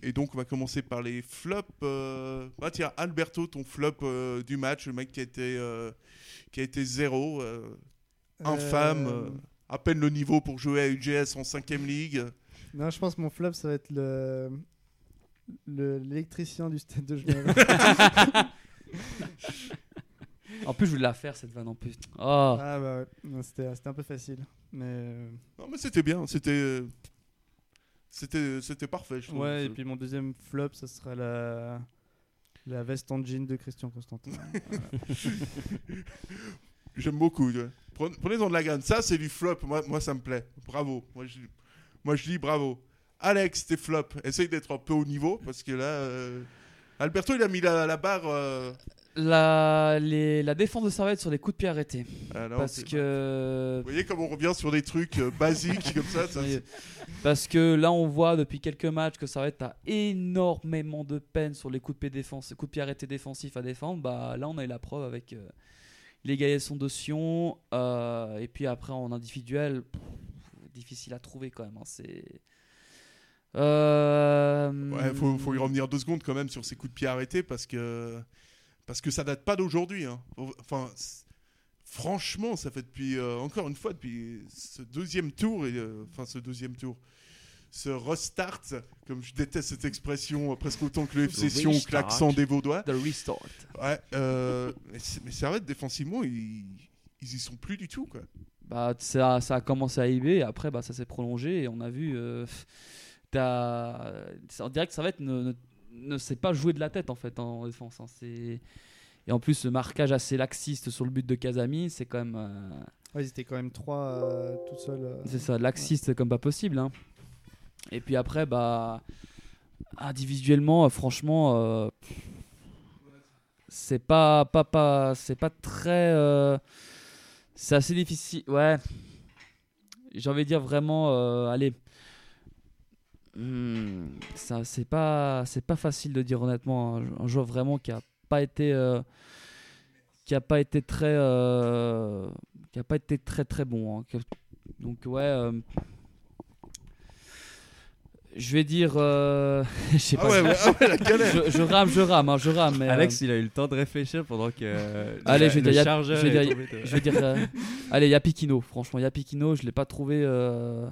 [0.08, 1.68] et donc on va commencer par les flops.
[1.84, 2.48] euh.
[2.62, 5.92] Ah tiens, Alberto, ton flop euh, du match, le mec qui a été, euh,
[6.52, 7.78] qui a été zéro, euh,
[8.44, 9.32] infâme,
[9.68, 12.24] à peine le niveau pour jouer à UGS en 5ème ligue.
[12.74, 14.52] Non, je pense que mon flop, ça va être le
[15.68, 17.54] le- l'électricien du stade de Genève.
[20.66, 21.96] En plus, je voulais la faire cette vanne en plus.
[22.18, 22.22] Oh.
[22.60, 24.38] ah bah ouais, c'était c'était un peu facile.
[24.72, 25.14] Mais
[25.60, 26.82] Non mais c'était bien, c'était...
[28.18, 29.42] C'était c'était parfait, je trouve.
[29.42, 31.82] Ouais, et puis mon deuxième flop, ça sera la,
[32.66, 34.32] la veste en jean de Christian Constantin.
[36.96, 37.52] J'aime beaucoup.
[37.94, 38.82] Prenez-en de la graine.
[38.82, 39.58] Ça, c'est du flop.
[39.64, 40.48] Moi, moi, ça me plaît.
[40.66, 41.04] Bravo.
[41.14, 41.40] Moi, je,
[42.06, 42.82] moi, je dis bravo.
[43.20, 44.08] Alex, tes flop.
[44.24, 46.42] Essaye d'être un peu au niveau parce que là, euh,
[47.00, 48.26] Alberto, il a mis la, la barre.
[48.28, 48.72] euh,
[49.18, 52.06] La, les- la défense de Servette sur les coups de pied arrêtés.
[52.34, 53.78] alors, parce que.
[53.78, 56.26] Vous voyez comme on revient sur des trucs euh, basiques comme ça.
[57.24, 61.70] Parce que là, on voit depuis quelques matchs que Servette a énormément de peine sur
[61.70, 64.02] les coups de pied, défense, coups de pied arrêtés défensifs à défendre.
[64.02, 65.48] Bah, là, on a eu la preuve avec euh,
[66.26, 67.58] l'égalisation de Sion.
[67.74, 70.02] euh, et puis après, en individuel, pff,
[70.74, 71.78] difficile à trouver quand même.
[71.78, 72.26] hein, c'est.
[73.56, 77.08] Euh, Ouais, faut, faut y revenir deux secondes quand même sur ces coups de pied
[77.08, 78.20] arrêtés parce que
[78.86, 80.06] parce que ça date pas d'aujourd'hui.
[80.06, 80.20] hein.
[80.60, 80.90] Enfin,
[81.84, 86.26] franchement, ça fait depuis euh, encore une fois depuis ce deuxième tour et euh, enfin
[86.26, 86.98] ce deuxième tour,
[87.72, 88.62] ce restart,
[89.08, 91.72] comme je déteste cette expression euh, presque autant que le FC Sion,
[92.34, 92.84] des Vaudois.
[92.84, 93.38] The restart.
[93.82, 94.00] Ouais,
[94.92, 96.66] mais, c'est- mais ça arrête défensivement, ils,
[97.22, 98.22] ils y sont plus du tout quoi.
[98.68, 101.82] Bah, ça, ça a commencé à IB et après bah, ça s'est prolongé et on
[101.82, 102.18] a vu.
[103.32, 104.14] t'as-
[104.60, 105.54] on dirait que Servette ne, ne,
[105.96, 108.00] ne sait pas jouer de la tête en fait en défense.
[108.00, 108.60] hein, c'est-
[109.28, 112.36] Et en plus, ce marquage assez laxiste sur le but de Kazami, c'est quand même.
[112.38, 112.70] euh,
[113.16, 115.00] Ouais, ils étaient quand même trois euh, tout seuls.
[115.04, 115.22] euh.
[115.26, 116.78] c'est ça, laxiste comme pas possible.
[116.78, 116.92] hein.
[117.92, 119.02] Et puis après, bah.
[119.98, 121.90] Individuellement, euh, franchement.
[123.68, 126.14] c'est pas, pas, pas, c'est pas très.
[127.56, 128.44] c'est assez difficile.
[128.48, 128.78] Ouais.
[130.14, 131.50] J'ai envie de dire vraiment.
[131.50, 131.74] allez.
[133.36, 136.98] Hmm, ça, c'est pas, c'est pas facile de dire honnêtement.
[136.98, 138.72] Un, un joueur vraiment qui a pas été.
[138.74, 139.02] euh,
[140.26, 141.06] qui a pas été très.
[141.14, 142.28] euh,
[142.72, 144.00] qui a pas été très très bon.
[144.00, 144.06] hein.
[144.80, 145.22] Donc, ouais.
[145.22, 145.52] euh,
[148.36, 148.94] je vais dire.
[148.98, 150.30] euh, je sais Ah pas.
[150.30, 151.46] ouais, ouais, ah ouais, la galère.
[151.46, 152.78] je, je rame, je rame, hein, je rame.
[152.80, 154.56] Mais, Alex, euh, il a eu le temps de réfléchir pendant que.
[154.64, 156.92] euh, Allez, le- je vais dire, Yap- chargeur je vais est dire, tombé de- je
[156.96, 157.46] vais dire, euh,
[157.92, 158.60] allez, Yapikino.
[158.62, 160.88] Franchement, Yapikino, je l'ai pas trouvé euh,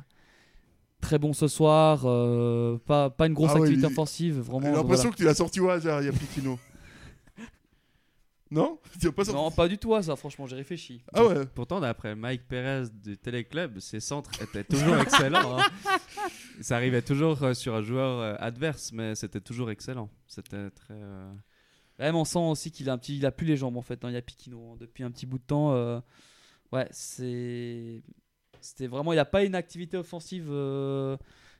[1.04, 2.02] très bon ce soir.
[2.06, 4.62] euh, pas, pas une grosse Ah ouais, activité il- offensive, vraiment.
[4.62, 5.12] J'ai l'impression voilà.
[5.12, 6.58] que tu l'as sorti au hasard, Yapikino.
[8.52, 8.80] non?
[9.00, 9.39] Tu l'as pas sorti?
[9.42, 10.16] Non, pas du tout à ça.
[10.16, 11.04] Franchement, j'ai réfléchi.
[11.13, 11.46] Ah ouais.
[11.56, 15.58] Pourtant, d'après Mike Perez du Téléclub, ses centres étaient toujours excellents.
[15.60, 15.63] hein.
[16.62, 20.10] Ça arrivait toujours euh, sur un joueur euh, adverse, mais c'était toujours excellent.
[20.28, 20.94] C'était très.
[20.94, 21.34] euh,
[21.98, 24.06] Même on sent aussi qu'il a un petit, il a plus les jambes en fait.
[24.06, 25.74] Hein, Yapikino hein, depuis un petit bout de temps.
[25.74, 26.00] euh,
[26.72, 28.04] ouais, c'est,
[28.63, 30.47] c'était vraiment, il n'y a pas une activité offensive.
[30.49, 31.17] euh,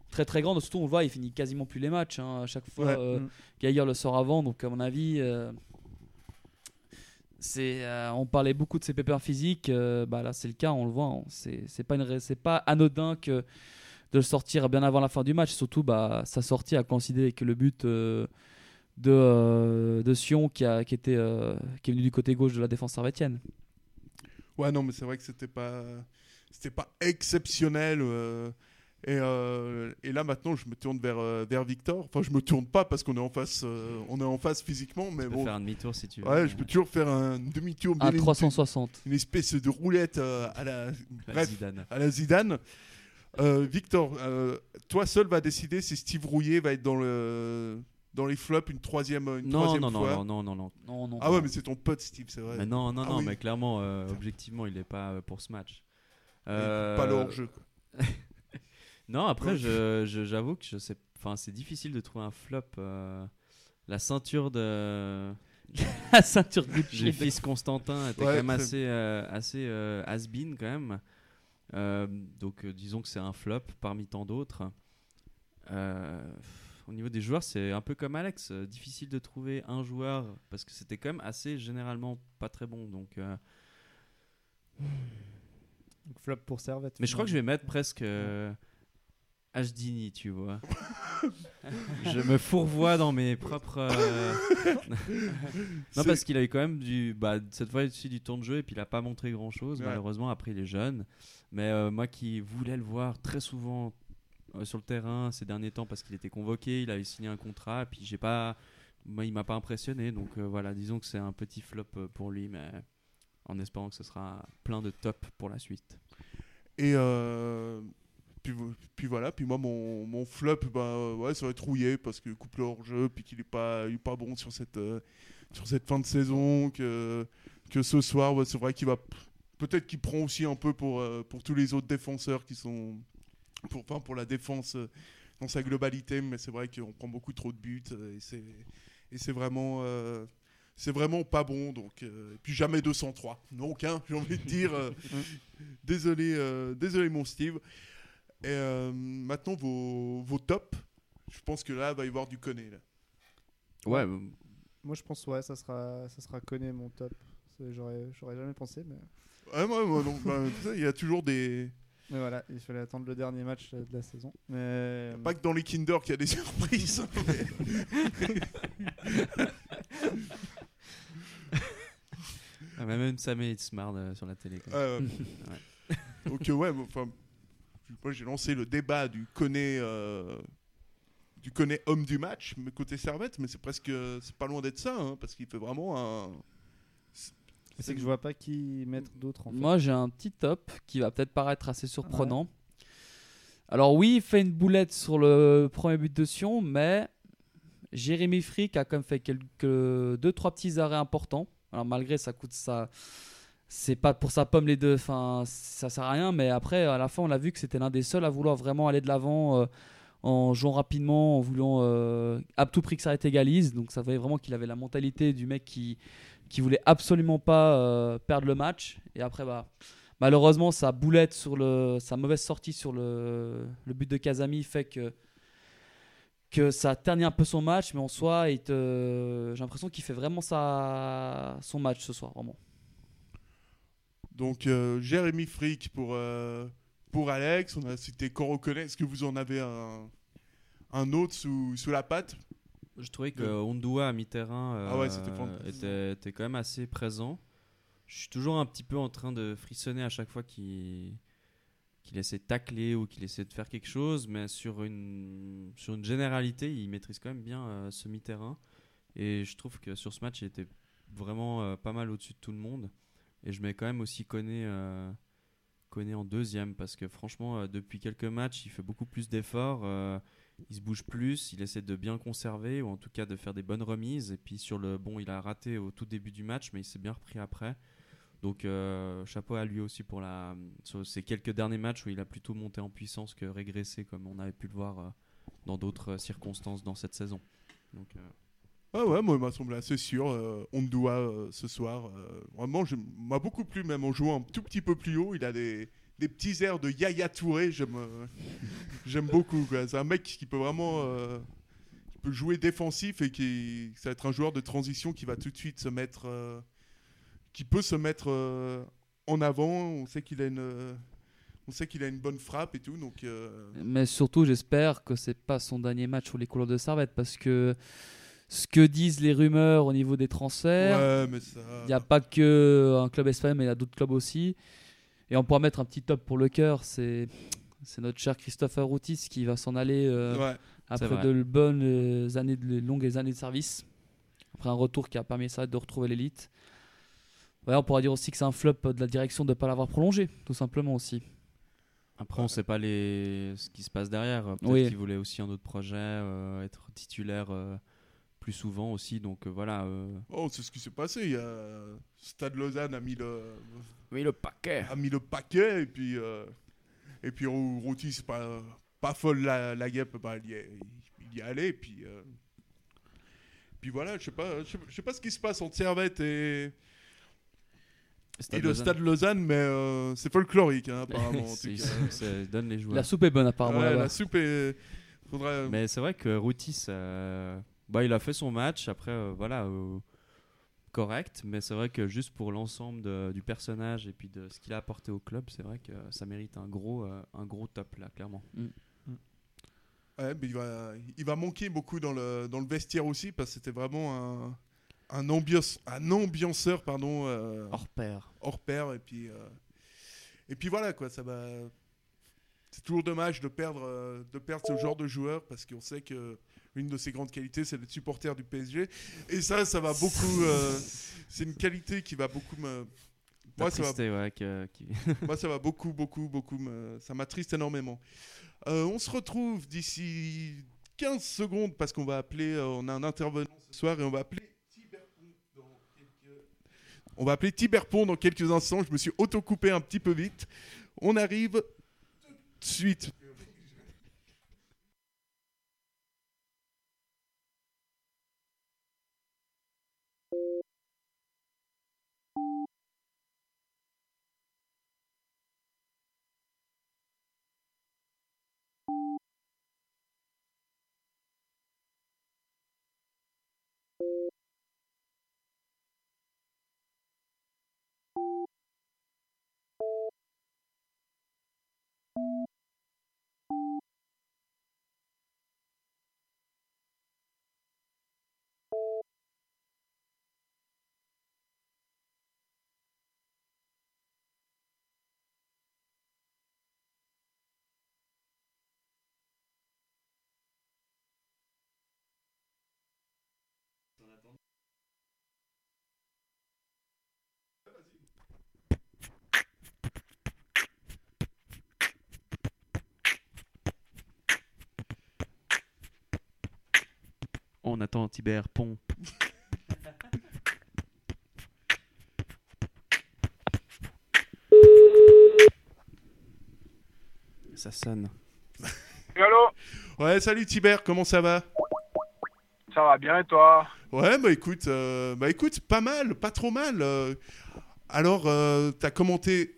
[0.09, 2.45] Très très grande, surtout on le voit, il finit quasiment plus les matchs hein, à
[2.45, 2.85] chaque fois.
[2.85, 2.95] Ouais.
[2.99, 3.29] euh, Mm.
[3.59, 5.51] Geiger le sort avant, donc à mon avis, euh,
[7.39, 10.71] c'est, euh, on parlait beaucoup de ses pépins physiques, euh, bah là c'est le cas,
[10.71, 13.31] on le voit, hein, c'est, c'est pas une, c'est pas anodin que
[14.11, 17.23] de le sortir bien avant la fin du match, surtout bah sa sortie a coïncidé
[17.23, 18.27] avec le but euh,
[18.97, 22.53] de, euh, de Sion qui a qui était euh, qui est venu du côté gauche
[22.53, 23.39] de la défense servétienne.
[24.59, 25.83] Ouais, non, mais c'est vrai que c'était pas,
[26.53, 27.99] c'était pas exceptionnel.
[28.01, 28.49] euh,
[29.05, 32.05] et, euh, et là maintenant, je me tourne vers, euh, vers Victor.
[32.05, 34.61] Enfin, je me tourne pas parce qu'on est en face, euh, on est en face
[34.61, 35.43] physiquement, mais Tu peux bon.
[35.43, 36.27] faire un demi-tour si tu veux.
[36.29, 39.01] Ouais, je peux toujours faire un demi-tour, Un une- 360.
[39.05, 40.93] une espèce de roulette euh, à la, La
[41.33, 41.85] bref, Zidane.
[41.89, 42.57] à la Zidane.
[43.41, 47.81] Euh, Victor, euh, toi seul va décider si Steve Rouillet va être dans le
[48.13, 50.15] dans les flops une troisième, une Non, troisième non, non, fois.
[50.17, 50.71] non, non, non, non.
[50.87, 51.17] Non non.
[51.19, 52.57] Ah ouais, mais c'est ton pote Steve, c'est vrai.
[52.59, 53.25] Mais non, non, Ah non, oui.
[53.25, 55.83] mais clairement, euh, objectivement, il n'est pas pour ce match.
[56.47, 57.47] Euh, Pas le hors-jeu.
[57.47, 57.63] quoi.
[59.10, 59.58] Non, après, Ouais.
[59.58, 60.95] je- je- j'avoue que je sais.
[61.17, 62.62] Enfin, c'est difficile de trouver un flop.
[62.77, 63.25] euh,
[63.88, 65.34] La ceinture de.
[66.13, 67.03] La ceinture Gucci.
[67.03, 69.67] Le fils Constantin était Ouais, quand même assez, euh, assez
[70.08, 70.99] has-been quand même.
[72.39, 74.71] Donc disons que c'est un flop parmi tant d'autres.
[76.88, 80.63] Au niveau des joueurs, c'est un peu comme Alex, difficile de trouver un joueur parce
[80.63, 82.88] que c'était quand même assez généralement pas très bon.
[82.88, 83.17] Donc,
[86.05, 86.99] Donc, flop pour Servette.
[86.99, 88.53] mais je crois que je vais mettre presque euh,
[89.53, 90.59] Ashdini, tu vois.
[92.05, 93.77] je me fourvoie dans mes propres.
[93.77, 94.33] euh,
[95.95, 97.13] non, parce qu'il a eu quand même du.
[97.13, 99.51] Bah, cette fois aussi du temps de jeu et puis il a pas montré grand
[99.51, 99.79] chose.
[99.81, 99.87] Ouais.
[99.87, 101.06] Malheureusement, après il est jeune.
[101.51, 103.93] Mais euh, moi qui voulais le voir très souvent
[104.56, 107.37] euh, sur le terrain ces derniers temps parce qu'il était convoqué, il avait signé un
[107.37, 107.83] contrat.
[107.83, 108.56] Et puis j'ai pas.
[109.06, 110.12] Moi, il m'a pas impressionné.
[110.12, 112.49] Donc euh, voilà, disons que c'est un petit flop euh, pour lui.
[112.49, 112.71] Mais
[113.46, 115.98] en espérant que ce sera plein de top pour la suite.
[116.77, 117.81] Et euh,
[118.41, 121.98] puis, vo- puis voilà, puis moi mon, flop, bah, euh, ouais, ça va être rouillé
[121.98, 125.00] parce que couple hors jeu, puis qu'il est pas, pas bon sur cette, euh,
[125.52, 127.27] sur cette fin de saison, que,
[127.69, 128.98] que ce soir, c'est vrai qu'il va
[129.58, 132.98] peut-être qu'il prend aussi un peu pour, pour tous les autres défenseurs qui sont,
[133.69, 134.75] pour, pour la défense,
[135.39, 138.44] dans sa globalité, mais c'est vrai qu'on prend beaucoup trop de buts et c'est
[139.12, 139.83] et c'est vraiment
[140.76, 141.71] c'est vraiment pas bon.
[141.71, 143.42] Donc euh, et puis jamais 203.
[143.52, 144.92] Donc hein, j'ai envie de dire euh,
[145.84, 147.60] désolé euh, désolé mon Steve.
[148.44, 150.78] Et euh, maintenant vos, vos tops.
[151.32, 152.78] Je pense que là il va y avoir du là.
[153.86, 156.40] Ouais, Moi, je pense, ouais, ça sera, ça sera
[156.71, 157.13] mon top.
[157.71, 158.96] J'aurais, j'aurais jamais pensé, mais.
[159.54, 160.42] Ouais, moi, moi, donc, bah,
[160.74, 161.69] il y a toujours des.
[162.10, 164.34] Mais voilà, il fallait attendre le dernier match de la saison.
[164.50, 165.13] Mais.
[165.24, 167.04] Pas que dans les Kinder qu'il y a des surprises.
[172.84, 174.60] Ah, mais même se marre euh, sur la télé.
[174.60, 174.73] quoi.
[174.73, 175.96] Euh, Ouais.
[176.25, 177.08] Donc euh, ouais, enfin,
[178.04, 180.38] moi j'ai lancé le débat du connaît, euh,
[181.42, 184.79] du connaît homme du match, mais côté Servette, mais c'est presque, c'est pas loin d'être
[184.79, 186.29] ça, hein, parce qu'il fait vraiment un.
[187.79, 189.58] C'est que je vois pas qui mettre d'autres en fait.
[189.58, 192.48] Moi, j'ai un petit top qui va peut-être paraître assez surprenant.
[193.67, 197.08] Alors oui, il fait une boulette sur le premier but de Sion, mais
[197.94, 201.48] Jérémy Frick a quand même fait quelques deux trois petits arrêts importants.
[201.74, 202.90] Alors malgré ça coûte ça,
[203.67, 204.94] c'est pas pour sa pomme les deux.
[204.94, 206.32] Enfin, ça sert à rien.
[206.32, 208.56] Mais après, à la fin, on a vu que c'était l'un des seuls à vouloir
[208.56, 209.62] vraiment aller de l'avant.
[209.62, 209.65] euh,
[210.26, 213.74] en jouant rapidement, en voulant euh, à tout prix que ça égalise.
[213.74, 215.98] Donc ça voyait vraiment qu'il avait la mentalité du mec qui,
[216.48, 219.00] qui voulait absolument pas euh, perdre le match.
[219.15, 219.67] Et après, bah,
[220.21, 221.58] malheureusement, sa boulette sur
[222.00, 225.12] sa mauvaise sortie sur le but de Kazami fait que
[226.54, 230.04] que ça ternit un peu son match, mais en soi, il te- j'ai l'impression qu'il
[230.04, 232.56] fait vraiment sa, son match ce soir, vraiment.
[234.31, 236.67] Donc euh, Jérémy Frick pour euh,
[237.12, 238.25] pour Alex, on a cité.
[238.27, 240.10] Est-ce que vous en avez un
[240.91, 242.35] un autre sous, sous la patte?
[242.97, 245.75] Je trouvais que Ondua à mi-terrain euh, Ah ouais, fantastique.
[245.75, 247.39] était, était quand même assez présent.
[248.06, 251.15] Je suis toujours un petit peu en train de frissonner à chaque fois qu'il
[252.13, 256.71] qu'il essaie de tacler ou qu'il essaie de faire quelque chose, mais sur une, généralité,
[256.71, 258.59] il maîtrise quand même bien euh, ce mi-terrain.
[259.15, 260.67] Et je trouve que sur ce match, il était
[261.11, 262.91] vraiment euh, pas mal au-dessus de tout le monde.
[263.43, 265.11] Et je mets quand même aussi Koné, euh,
[265.95, 269.81] en deuxième, parce que franchement, depuis quelques matchs, il fait beaucoup plus d'efforts.
[270.69, 273.55] il se bouge plus, il essaie de bien conserver ou en tout cas de faire
[273.55, 274.31] des bonnes remises.
[274.31, 276.85] Et puis sur le bon, il a raté au tout début du match, mais il
[276.85, 277.75] s'est bien repris après.
[278.44, 282.19] Donc euh, chapeau à lui aussi pour la, sur ces quelques derniers matchs où il
[282.19, 285.10] a plutôt monté en puissance que régressé, comme on avait pu le voir euh,
[285.65, 287.39] dans d'autres euh, circonstances dans cette saison.
[288.91, 290.25] Ah ouais, moi, il m'a semblé assez sûr.
[290.73, 292.12] Ondua euh, ce soir.
[292.54, 295.33] vraiment, je- m'a beaucoup plu, même en jouant un tout petit peu plus haut.
[295.35, 295.89] Il a des,
[296.19, 297.71] des petits airs de Yaya Touré.
[297.71, 297.96] J'aime
[299.31, 299.65] beaucoup.
[299.71, 301.02] C'est un mec qui peut vraiment
[302.12, 305.37] qui peut jouer défensif et qui ça va être un joueur de transition qui va
[305.37, 306.27] tout de suite se mettre.
[307.54, 308.83] Qui peut se mettre euh,
[309.27, 309.67] en avant.
[309.67, 310.60] On sait qu'il a une.
[310.60, 310.93] euh,
[311.67, 315.15] on sait qu'il a une bonne frappe et tout, donc euh, Mais surtout, j'espère que
[315.15, 317.75] c'est pas son dernier match sur les couleurs de Servette parce que
[318.49, 322.01] ce que disent les rumeurs au niveau des transferts, Ouais, mais ça- il n'y a
[322.01, 324.56] pas que un club espagnol, mais il y a d'autres clubs aussi.
[325.31, 327.29] Et on pourra mettre un petit top pour le cœur, c'est
[327.85, 330.58] c'est notre cher Christopher Routis qui va s'en aller euh, Ouais.
[330.89, 333.85] Après de bonnes années, de longues années de service.
[334.56, 336.49] Après un retour qui a permis ça de retrouver l'élite.
[337.67, 339.67] Ouais, on pourra dire aussi que c'est un flop de la direction de ne pas
[339.67, 341.21] l'avoir prolongé, tout simplement aussi.
[342.17, 343.53] Après, on sait pas les...
[343.55, 344.43] ce qui se passe derrière.
[344.43, 344.87] Peut-être Oui.
[344.87, 347.75] qu'il voulait aussi un autre projet, euh, être titulaire euh,
[348.39, 349.19] plus souvent aussi.
[349.19, 349.83] Donc euh, voilà.
[349.85, 351.21] euh, Oh, c'est ce qui s'est passé.
[351.23, 351.81] Il y a...
[352.17, 353.41] Stade Lausanne a mis le,
[354.11, 354.85] Oui, le paquet.
[354.89, 356.45] a mis le paquet et puis euh,
[357.23, 358.61] et puis Rou- Routis c'est pas
[359.01, 360.69] pas folle la, la guêpe, bah, il y est,
[361.19, 362.21] il y est allé et puis euh,
[363.81, 365.75] puis voilà, je sais pas, je sais, je sais pas ce qui se passe entre
[365.75, 366.71] Servette et
[368.40, 368.84] Stade et le Lausanne.
[368.86, 371.40] Stade Lausanne, mais euh, c'est folklorique hein, apparemment.
[371.40, 371.84] en tout C'est- cas.
[372.10, 372.96] c'est- ça donne les joueurs.
[372.96, 374.04] La soupe est bonne apparemment Ouais, là-bas.
[374.04, 374.75] la soupe est.
[375.29, 375.69] Faudrait...
[375.69, 377.60] Mais c'est vrai que Routis, euh,
[377.90, 378.88] bah, il a fait son match.
[378.90, 379.98] Après, euh, voilà, euh,
[380.92, 381.42] correct.
[381.46, 384.73] Mais c'est vrai que juste pour l'ensemble de- du personnage et puis de ce qu'il
[384.73, 387.96] a apporté au club, c'est vrai que ça mérite un gros, euh, un gros top
[387.98, 388.44] là, clairement.
[390.19, 393.50] Ouais, mais il va, il va manquer beaucoup dans le, dans le vestiaire aussi parce
[393.50, 394.15] que c'était vraiment
[394.48, 394.58] un,
[395.13, 398.33] un, ambiance, un ambianceur pardon, euh, Hors pair.
[398.41, 398.93] hors pair.
[398.93, 399.33] Et puis, euh,
[400.49, 401.47] et puis voilà, quoi, ça va.
[402.71, 406.01] C'est toujours dommage de perdre, euh, de perdre ce genre de joueur parce qu'on sait
[406.01, 406.39] que
[406.75, 408.89] une de ses grandes qualités, c'est d'être supporter du PSG.
[409.29, 410.41] Et ça, ça va beaucoup.
[410.43, 410.79] euh,
[411.29, 412.87] c'est une qualité qui va beaucoup me.
[413.59, 414.87] Moi, ça va Attristé, ouais, que- qui-
[415.21, 416.57] moi, ça va beaucoup, beaucoup, beaucoup.
[416.57, 417.99] me- Ça m'attriste énormément.
[418.67, 420.55] Euh, on se retrouve d'ici
[420.97, 422.53] 15 secondes parce qu'on va appeler.
[422.53, 424.49] euh, on a un intervenant ce soir et on va appeler.
[427.17, 428.83] On va appeler Tiberpont dans quelques instants.
[428.83, 430.47] Je me suis auto-coupé un petit peu vite.
[431.01, 431.59] On arrive tout
[432.59, 433.11] de suite.
[497.63, 498.77] On attend Tibère Pont.
[507.55, 508.09] Ça sonne.
[509.15, 509.49] Allô
[509.99, 511.43] Ouais, salut Tibère, comment ça va?
[512.73, 513.67] Ça va bien et toi?
[513.91, 516.81] Ouais, bah écoute, euh, bah écoute, pas mal, pas trop mal.
[516.81, 517.13] euh.
[517.89, 519.55] alors, euh, t'as commenté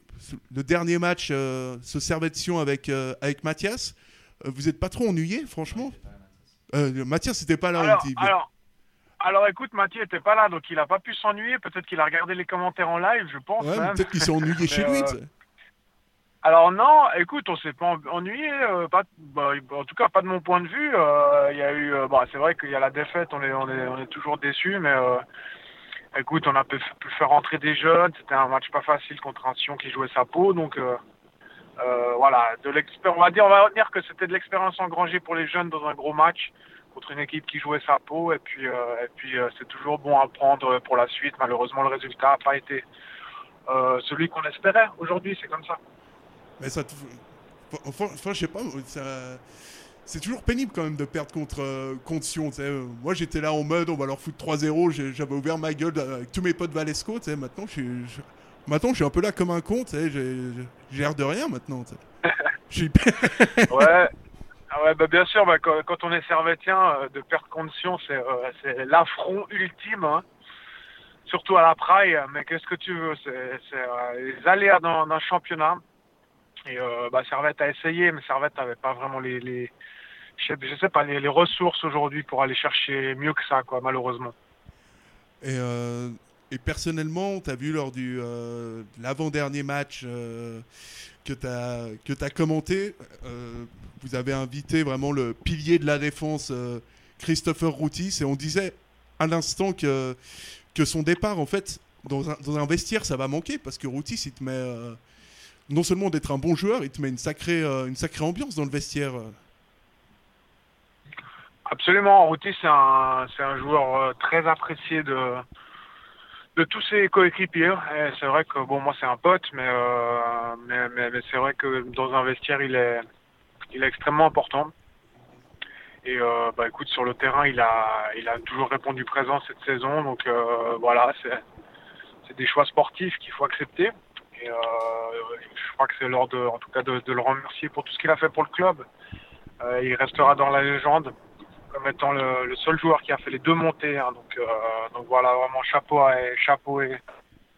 [0.53, 3.95] le dernier match, euh, ce Servette-Sion avec, euh, avec Mathias.
[4.45, 5.93] Euh, vous êtes pas trop ennuyé, franchement?
[6.75, 7.79] Euh, Mathias, c'était pas là.
[7.81, 8.51] alors, alors,
[9.19, 11.57] alors écoute, Mathieu était pas là, donc il a pas pu s'ennuyer.
[11.59, 13.65] Peut-être qu'il a regardé les commentaires en live, je pense.
[13.65, 15.01] Ouais, peut-être qu'il s'est ennuyé chez lui.
[15.01, 15.21] euh.
[16.43, 20.21] Alors non, écoute, on s'est pas en- ennuyé, euh, pas, bah, en tout cas pas
[20.21, 20.91] de mon point de vue.
[20.95, 23.41] euh, Il y a eu, euh, bon, c'est vrai qu'il y a la défaite, on
[23.41, 24.93] est, on est, on est toujours déçus, mais
[26.17, 28.11] écoute, on a pu, pu faire rentrer des jeunes.
[28.19, 30.77] C'était un match pas facile contre un Sion qui jouait sa peau, donc
[32.17, 33.17] voilà, de l'expérience.
[33.17, 35.85] On va dire, on va retenir que c'était de l'expérience engrangée pour les jeunes dans
[35.85, 36.51] un gros match
[36.93, 38.73] contre une équipe qui jouait sa peau, et puis, euh,
[39.03, 41.35] et puis euh, c'est toujours bon à prendre pour la suite.
[41.39, 42.83] Malheureusement, le résultat n'a pas été
[43.69, 44.87] euh, celui qu'on espérait.
[44.99, 45.77] Aujourd'hui, c'est comme ça.
[46.61, 46.83] Mais ça.
[47.85, 48.59] Enfin, je sais pas.
[50.05, 52.51] C'est toujours pénible quand même de perdre contre, euh, contre Sion.
[52.59, 55.73] Euh, Moi j'étais là en mode on va leur foutre 3-0, j'ai- j'avais ouvert ma
[55.73, 57.17] gueule avec tous mes potes Valesco.
[57.17, 57.35] tu sais.
[57.35, 58.21] Maintenant je je-
[58.67, 61.47] maintenant, je suis un peu là comme un con, tu sais, j'ai l'air de rien
[61.47, 61.83] maintenant.
[63.71, 64.09] ouais.
[64.69, 67.73] Ah ouais, bah bien sûr, bah, quand, quand on est servétien, euh, de perdre contre
[67.75, 70.03] Sion, c'est euh, l'affront ultime.
[70.03, 70.23] hein.
[71.25, 75.75] Surtout à la praille, mais qu'est-ce que tu veux C'est euh, les aléas d'un championnat.
[76.67, 79.71] Et euh, bah, Servette a essayé, mais Servette n'avait pas vraiment les, les
[80.37, 83.63] je, sais, je sais pas, les, les ressources aujourd'hui pour aller chercher mieux que ça,
[83.63, 84.33] quoi, malheureusement.
[85.41, 86.09] Et, euh,
[86.51, 90.59] et personnellement, tu as vu lors du euh, l'avant-dernier match euh,
[91.23, 93.65] que tu as, commenté, euh,
[94.03, 96.51] vous avez invité vraiment le pilier de la défense,
[97.19, 98.73] Christopher Routis, et on disait
[99.19, 100.15] à l'instant que,
[100.75, 103.87] que son départ, en fait, dans un, dans un vestiaire, ça va manquer, parce que
[103.87, 104.95] Routis, il te met,
[105.69, 108.65] non seulement d'être un bon joueur, il te met une sacrée, une sacrée ambiance dans
[108.65, 109.13] le vestiaire.
[111.71, 115.33] Absolument, Routy c'est un un joueur très apprécié de
[116.55, 117.75] de tous ses coéquipiers.
[117.95, 121.37] Et C'est vrai que bon moi c'est un pote, mais euh, mais, mais, mais c'est
[121.37, 123.01] vrai que dans un vestiaire il est
[123.73, 124.71] il est extrêmement important.
[126.05, 129.59] Et euh, bah écoute sur le terrain il a il a toujours répondu présent cette
[129.65, 131.39] saison, donc euh, voilà c'est
[132.27, 133.91] c'est des choix sportifs qu'il faut accepter.
[134.41, 134.53] Et euh,
[135.55, 137.93] je crois que c'est l'heure de en tout cas de, de le remercier pour tout
[137.93, 138.85] ce qu'il a fait pour le club.
[139.63, 141.13] Euh, il restera dans la légende
[141.75, 143.97] comme étant le, le seul joueur qui a fait les deux montées.
[143.97, 144.11] hein.
[144.13, 144.43] donc, euh,
[144.93, 146.97] donc voilà, vraiment chapeau et chapeau et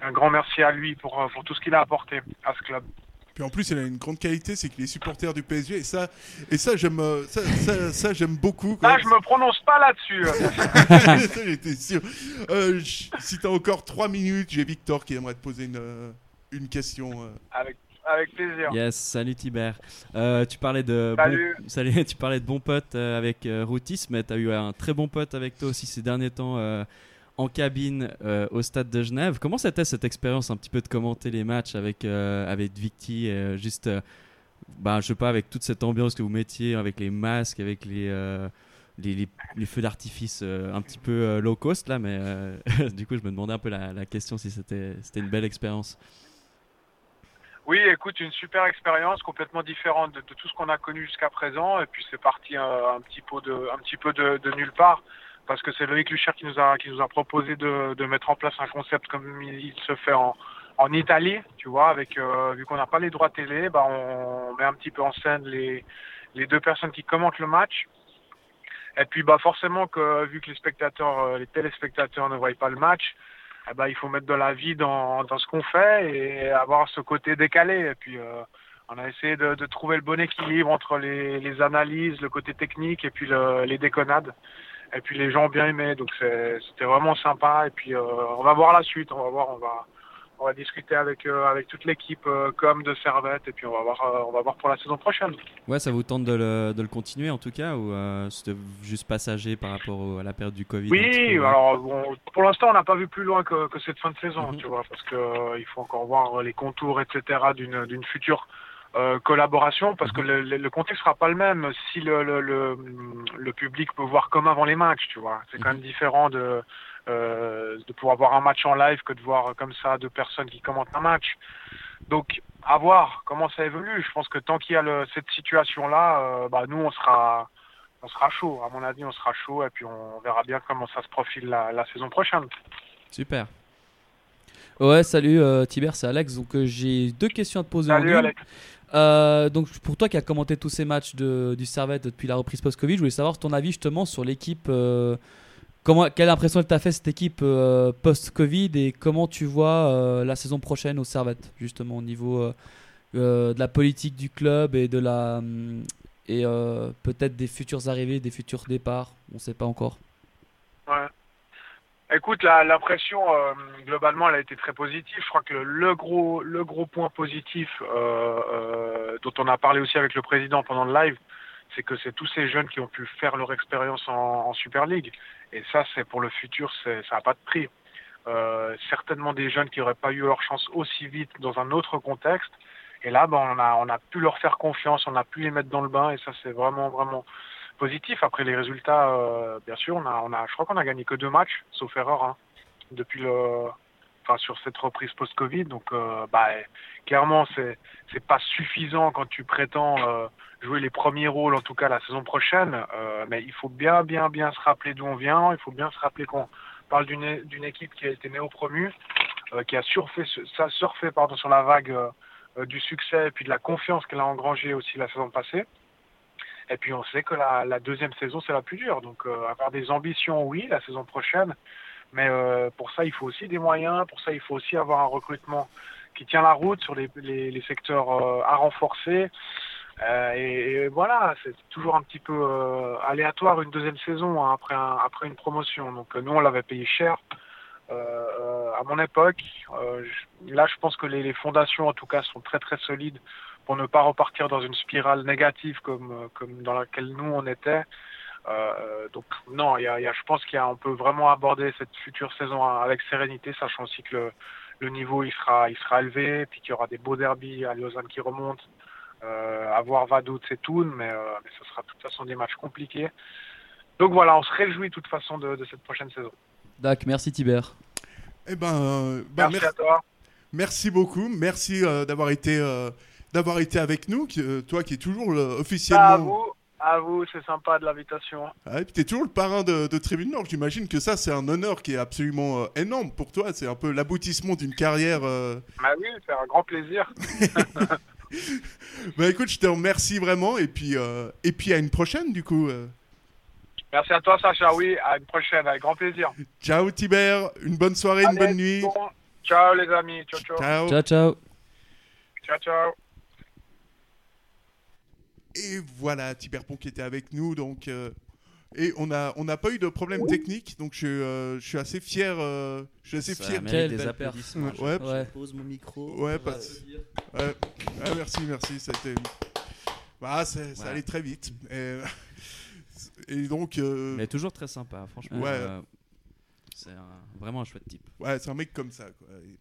[0.01, 2.59] un grand merci à lui pour, euh, pour tout ce qu'il a apporté à ce
[2.63, 2.83] club.
[3.35, 5.83] Puis en plus, il a une grande qualité, c'est qu'il est supporter du PSG, et
[5.83, 6.07] ça,
[6.49, 8.77] et ça j'aime, euh, ça, ça, ça, j'aime beaucoup.
[8.77, 8.89] quoi.
[8.93, 10.23] Ah, je me prononce pas là-dessus.
[11.27, 12.01] Ça, J'étais sûr.
[12.49, 12.79] Euh,
[13.19, 16.11] si t'as encore 3 minutes, j'ai Victor qui aimerait te poser une, euh,
[16.51, 17.11] une question.
[17.25, 17.27] euh.
[17.51, 17.77] avec,
[18.07, 18.69] avec plaisir.
[18.73, 19.79] Yes, salut Tibert.
[20.15, 21.55] Euh, tu parlais de Salut.
[21.59, 24.51] bon, salut, tu parlais de bons potes euh, avec euh, Routis, mais tu as eu
[24.51, 26.83] un très bon pote avec toi aussi ces derniers temps euh,
[27.37, 29.39] en cabine euh, au stade de Genève.
[29.39, 33.29] Comment c'était cette expérience un petit peu de commenter les matchs avec euh, avec Victy,
[33.29, 34.01] euh, juste euh,
[34.79, 37.85] bah, je sais pas avec toute cette ambiance que vous mettiez avec les masques, avec
[37.85, 38.49] les euh,
[38.99, 42.57] les, les- les feux d'artifice euh, un petit peu euh, low cost là, mais euh,
[42.95, 45.45] du coup je me demandais un peu la, la question si c'était c'était une belle
[45.45, 45.97] expérience.
[47.67, 51.81] Oui, écoute, une super expérience complètement différente de, tout ce qu'on a connu jusqu'à présent.
[51.81, 55.03] Et puis c'est parti euh, un petit peu de, nulle part.
[55.47, 59.07] Parce que c'est Loïc Lucher qui nous a, proposé de, mettre en place un concept
[59.07, 60.33] comme il, se fait en,
[60.93, 64.63] Italie, tu vois, avec euh, vu qu'on n'a pas les droits télé, bah on, met
[64.63, 65.83] un petit peu en scène les,
[66.35, 67.85] les deux personnes qui commentent le match.
[68.97, 72.69] Et puis bah forcément que vu que les spectateurs, euh, les téléspectateurs ne voient pas
[72.69, 73.15] le match,
[73.69, 76.87] eh ben, il faut mettre de la vie dans, dans ce qu'on fait et avoir
[76.89, 77.79] ce côté décalé.
[77.91, 78.41] Et puis, euh,
[78.89, 82.53] on a essayé de, de trouver le bon équilibre entre les, les analyses, le côté
[82.53, 84.33] technique et puis le- les déconnades.
[84.93, 87.67] Et puis, les gens ont bien aimé, donc c'était vraiment sympa.
[87.67, 88.01] Et puis, euh,
[88.37, 89.11] on va voir la suite.
[89.11, 89.85] On va voir, on va,
[90.39, 93.47] on va discuter avec, euh, avec toute l'équipe euh, comme de Servette.
[93.47, 95.33] Et puis, on va voir, euh, on va voir pour la saison prochaine.
[95.67, 98.55] Ouais, ça vous tente de le, de le continuer en tout cas ou euh, c'était
[98.83, 102.67] juste passager par rapport au- à la période du Covid Oui, alors bon, pour l'instant,
[102.69, 105.01] on n'a pas vu plus loin que, que cette fin de saison, tu vois, parce
[105.03, 108.47] que il faut encore voir les contours, etc., d'une d'une future
[109.23, 113.93] collaboration, parce que le, le, le contexte sera pas le même si le, le, public
[113.93, 115.41] peut voir comme avant les matchs, tu vois.
[115.51, 116.61] C'est quand même différent de
[117.07, 120.49] euh, de pouvoir voir un match en live que de voir comme ça deux personnes
[120.49, 121.37] qui commentent un match.
[122.09, 124.03] Donc, à voir comment ça évolue.
[124.05, 127.49] Je pense que tant qu'il y a le, cette situation-là, euh, bah, nous, on sera,
[128.01, 128.61] on sera chaud.
[128.65, 131.47] À mon avis, on sera chaud et puis on verra bien comment ça se profile
[131.47, 132.45] la, la saison prochaine.
[133.11, 133.47] Super.
[134.79, 136.35] Ouais, salut euh, Tiber, c'est Alex.
[136.35, 137.89] Donc euh, j'ai deux questions à te poser.
[137.89, 138.15] Salut.
[138.15, 138.41] Alex.
[138.93, 142.35] Euh, donc pour toi qui as commenté tous ces matchs de, du Servette depuis la
[142.35, 144.69] reprise post-Covid, je voulais savoir ton avis justement sur l'équipe.
[146.15, 150.35] Quelle impression elle t'a fait cette équipe euh, post-Covid et comment tu vois euh, la
[150.35, 152.41] saison prochaine au Servette justement au niveau
[153.15, 155.83] euh, de la politique du club et de la hum,
[156.29, 156.43] et
[157.03, 159.13] peut-être des futures arrivées, des futurs départs.
[159.33, 159.97] On sait pas encore.
[160.85, 161.07] Ouais.
[162.13, 163.21] Écoute, l'impression
[163.85, 165.23] globalement, elle a été très positive.
[165.23, 170.15] Je crois que le, gros, le gros point positif dont on a parlé aussi avec
[170.15, 171.17] le président pendant le live,
[171.77, 175.11] c'est que c'est tous ces jeunes qui ont pu faire leur expérience en, Super League.
[175.53, 177.69] Et ça, c'est pour le futur, ça n'a pas de prix.
[178.27, 181.99] Euh, certainement des jeunes qui n'auraient pas eu leur chance aussi vite dans un autre
[181.99, 182.51] contexte.
[183.03, 185.51] Et là, ben, on, a, on a pu leur faire confiance, on a pu les
[185.51, 187.23] mettre dans le bain, et ça, c'est vraiment, vraiment
[187.77, 188.23] positif.
[188.23, 191.05] Après les résultats, euh, bien sûr, on a, on a, je crois qu'on a gagné
[191.05, 192.35] que deux matchs, sauf erreur, hein,
[192.91, 193.67] depuis le,
[194.35, 195.63] sur cette reprise post-Covid.
[195.63, 196.47] Donc, euh, bah,
[197.05, 197.77] clairement, c'est,
[198.11, 200.27] c'est pas suffisant quand tu prétends euh,
[200.61, 202.75] jouer les premiers rôles, en tout cas la saison prochaine.
[202.95, 205.53] Euh, mais il faut bien, bien, bien se rappeler d'où on vient.
[205.53, 206.49] Il faut bien se rappeler qu'on
[206.89, 208.91] parle d'une, d'une équipe qui a été néo-promue,
[209.67, 210.23] qui a surfé,
[210.57, 211.95] ça surfé pardon sur la vague
[212.65, 215.65] du succès et puis de la confiance qu'elle a engrangée aussi la saison passée.
[216.69, 219.01] Et puis on sait que la, deuxième saison c'est la plus dure.
[219.01, 221.55] Donc avoir des ambitions, oui, la saison prochaine.
[222.13, 224.05] Mais euh, pour ça il faut aussi des moyens.
[224.07, 225.67] Pour ça il faut aussi avoir un recrutement
[226.15, 229.29] qui tient la route sur les, les, les secteurs euh, à renforcer.
[230.03, 234.75] Euh, et, voilà, c'est toujours un petit peu euh, aléatoire une deuxième saison hein, après,
[234.75, 235.91] un- après une promotion.
[235.91, 237.17] Donc euh, nous on l'avait payé cher.
[237.89, 239.41] Euh, à mon époque,
[239.71, 243.19] je- là je pense que les, les fondations en tout cas sont très très solides
[243.65, 247.83] pour ne pas repartir dans une spirale négative comme, comme dans laquelle nous on était.
[248.47, 251.93] Euh, donc non, il y a, y a- je pense qu'on peut vraiment aborder cette
[252.03, 254.31] future saison avec sérénité, sachant aussi que le,
[254.79, 257.73] le niveau il sera, il sera élevé, puis qu'il y aura des beaux derbies à
[257.73, 258.63] Lausanne qui remontent.
[259.23, 262.35] Euh, à voir Vaduz et Thun, mais, euh, mais ce sera de toute façon des
[262.35, 263.09] matchs compliqués.
[263.97, 266.31] Donc voilà, on se réjouit de toute façon de, de cette prochaine saison.
[266.77, 267.61] Dac, merci Tiber.
[268.47, 270.01] Eh ben, euh, bah, Merci mer- à toi.
[270.53, 271.27] merci beaucoup.
[271.29, 272.91] Merci euh, d'avoir été, euh,
[273.33, 274.27] d'avoir été avec nous.
[274.27, 276.45] qui- euh, toi qui es toujours euh, Bah, à officiellement.
[276.79, 278.45] À vous, c'est sympa de l'invitation.
[278.65, 280.45] Ah, et puis t'es toujours le parrain de, de Tribune Nord.
[280.45, 283.51] J'imagine que ça, c'est un honneur qui est absolument euh, énorme pour toi.
[283.53, 285.21] C'est un peu l'aboutissement d'une carrière.
[285.23, 285.59] euh.
[285.81, 287.11] Bah oui, c'est un grand plaisir.
[289.17, 290.57] Bah écoute, je te remercie vraiment.
[290.57, 292.67] Et puis, euh, et puis à une prochaine, du coup.
[292.67, 292.85] euh.
[293.93, 294.73] Merci à toi, Sacha.
[294.73, 296.31] Oui, à une prochaine, avec grand plaisir.
[296.61, 297.47] Ciao, Tiber.
[297.63, 298.81] Une bonne soirée, une bonne nuit.
[298.81, 298.91] bon.
[299.45, 300.25] Ciao, les amis.
[300.25, 300.57] Ciao, ciao.
[300.57, 300.89] Ciao.
[300.89, 301.35] Ciao, ciao.
[302.45, 303.06] Ciao, ciao.
[305.57, 307.55] Et voilà, Tiberpon qui était avec nous.
[307.55, 308.11] Donc, euh,
[308.75, 310.75] et on n'a on n'a pas eu de problème technique.
[310.77, 312.35] Donc, je, euh, je suis assez fier.
[312.39, 313.61] euh, je suis assez Ça fier.
[313.61, 314.09] mérite Quelle des perf.
[314.09, 314.67] applaudissements.
[314.67, 314.97] Ouais.
[314.99, 315.25] Je- Ouais.
[315.25, 316.21] Je pose mon micro.
[316.23, 316.57] Ouais, pas-
[317.35, 317.55] euh, Ouais.
[318.03, 318.79] Ah, merci, merci.
[318.79, 319.15] C'était.
[320.19, 320.89] Bah, c'est- ça Ouais.
[320.89, 321.51] allait très vite.
[321.69, 321.99] Et,
[323.27, 323.77] et donc.
[323.77, 325.39] euh, Mais toujours très sympa, franchement.
[325.39, 325.49] Ouais.
[325.49, 325.81] euh,
[326.75, 328.01] c'est un- vraiment un chouette type.
[328.19, 329.05] Ouais, c'est un mec comme ça.
[329.17, 329.27] Quoi.
[329.45, 329.57] Et,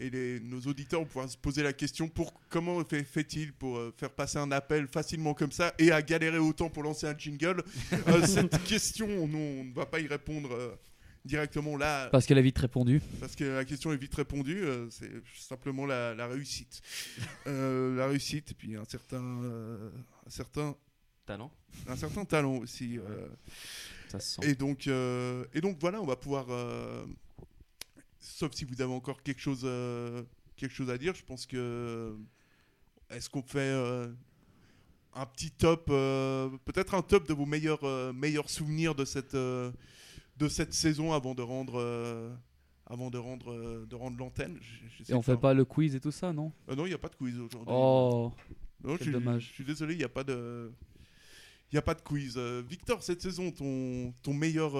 [0.00, 3.76] et les- nos auditeurs vont pouvoir se poser la question pour comment fait- fait-il pour
[3.78, 7.16] euh, faire passer un appel facilement comme ça et à galérer autant pour lancer un
[7.16, 7.62] jingle
[8.08, 10.74] Euh, Cette question, on ne va pas y répondre euh,
[11.24, 13.00] directement là Parce qu'elle a vite répondu.
[13.20, 14.62] parce que la question est vite répondue.
[14.64, 16.80] euh, c'est simplement la, la réussite,
[17.46, 19.90] Euh, la réussite et puis un certain, euh,
[20.26, 20.76] un certain,
[21.26, 21.50] Talent,
[21.88, 22.98] un certain talent aussi.
[22.98, 23.26] euh,
[24.08, 24.48] ça se sent.
[24.48, 26.46] et donc, euh, et donc voilà, on va pouvoir.
[28.26, 30.22] Sauf si vous avez encore quelque chose, euh,
[30.56, 32.16] quelque chose à dire, je pense que.
[33.08, 34.08] Est-ce qu'on fait euh,
[35.14, 40.48] un petit top, euh, peut-être un top de vos meilleurs, meilleurs souvenirs de cette, de
[40.48, 42.36] cette saison avant de rendre,
[42.84, 44.58] avant de rendre, de rendre l'antenne?
[45.08, 46.52] Et on de fait pas le quiz et tout ça, non?
[46.68, 47.72] Non, il n'y a pas de quiz aujourd'hui.
[47.72, 48.32] Oh,
[48.82, 49.46] Non, quel dommage.
[49.50, 50.72] Je suis désolé, il n'y a pas de.
[51.70, 52.36] Il n'y a pas de quiz.
[52.68, 54.72] Victor, cette saison, ton, ton, meilleur,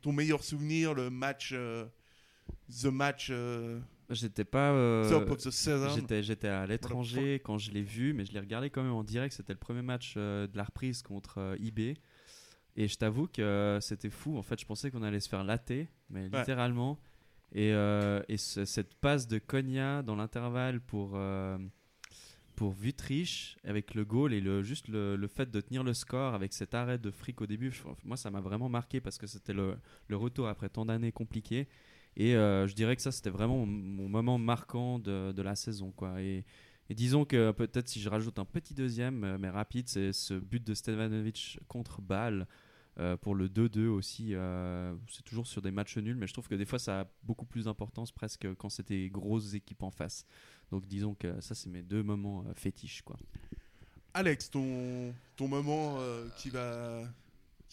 [0.00, 1.54] ton meilleur souvenir, le match.
[2.50, 3.28] Euh, the match.
[3.30, 3.80] euh,
[4.10, 4.72] J'étais pas.
[4.72, 5.08] euh.
[5.94, 9.04] J'étais, j'étais à l'étranger quand je l'ai vu, mais je l'ai regardé quand même en
[9.04, 9.34] direct.
[9.34, 11.96] C'était le premier match euh, de la reprise contre euh, IB.
[12.76, 14.36] Et je t'avoue que euh, c'était fou.
[14.36, 16.38] En fait, je pensais qu'on allait se faire latter, mais Ouais.
[16.40, 16.98] littéralement.
[17.52, 21.56] Et, euh, et ce- cette passe de Konya dans l'intervalle pour, euh,
[22.56, 22.74] pour
[23.64, 26.74] avec le goal et le, juste le, le fait de tenir le score avec cet
[26.74, 29.76] arrêt de fric au début, je- moi ça m'a vraiment marqué parce que c'était le,
[30.08, 31.68] le retour après tant d'années compliquées.
[32.16, 35.92] Et euh, je dirais que ça, c'était vraiment mon, moment marquant de, la saison.
[35.92, 36.20] Quoi.
[36.22, 36.44] Et,
[36.90, 40.64] disons que peut-être si je rajoute un petit deuxième, euh, mais rapide, c'est ce but
[40.64, 42.46] de Stevanovic contre Bâle.
[43.00, 44.34] euh, pour le 2-2 aussi,
[45.08, 47.46] c'est toujours sur des matchs nuls, mais je trouve que des fois ça a beaucoup
[47.46, 50.24] plus d'importance presque quand des grosses équipes en face.
[50.70, 53.16] Donc disons que ça c'est mes deux moments fétiches quoi.
[54.16, 55.98] Alex, ton, ton moment
[56.36, 57.02] qui va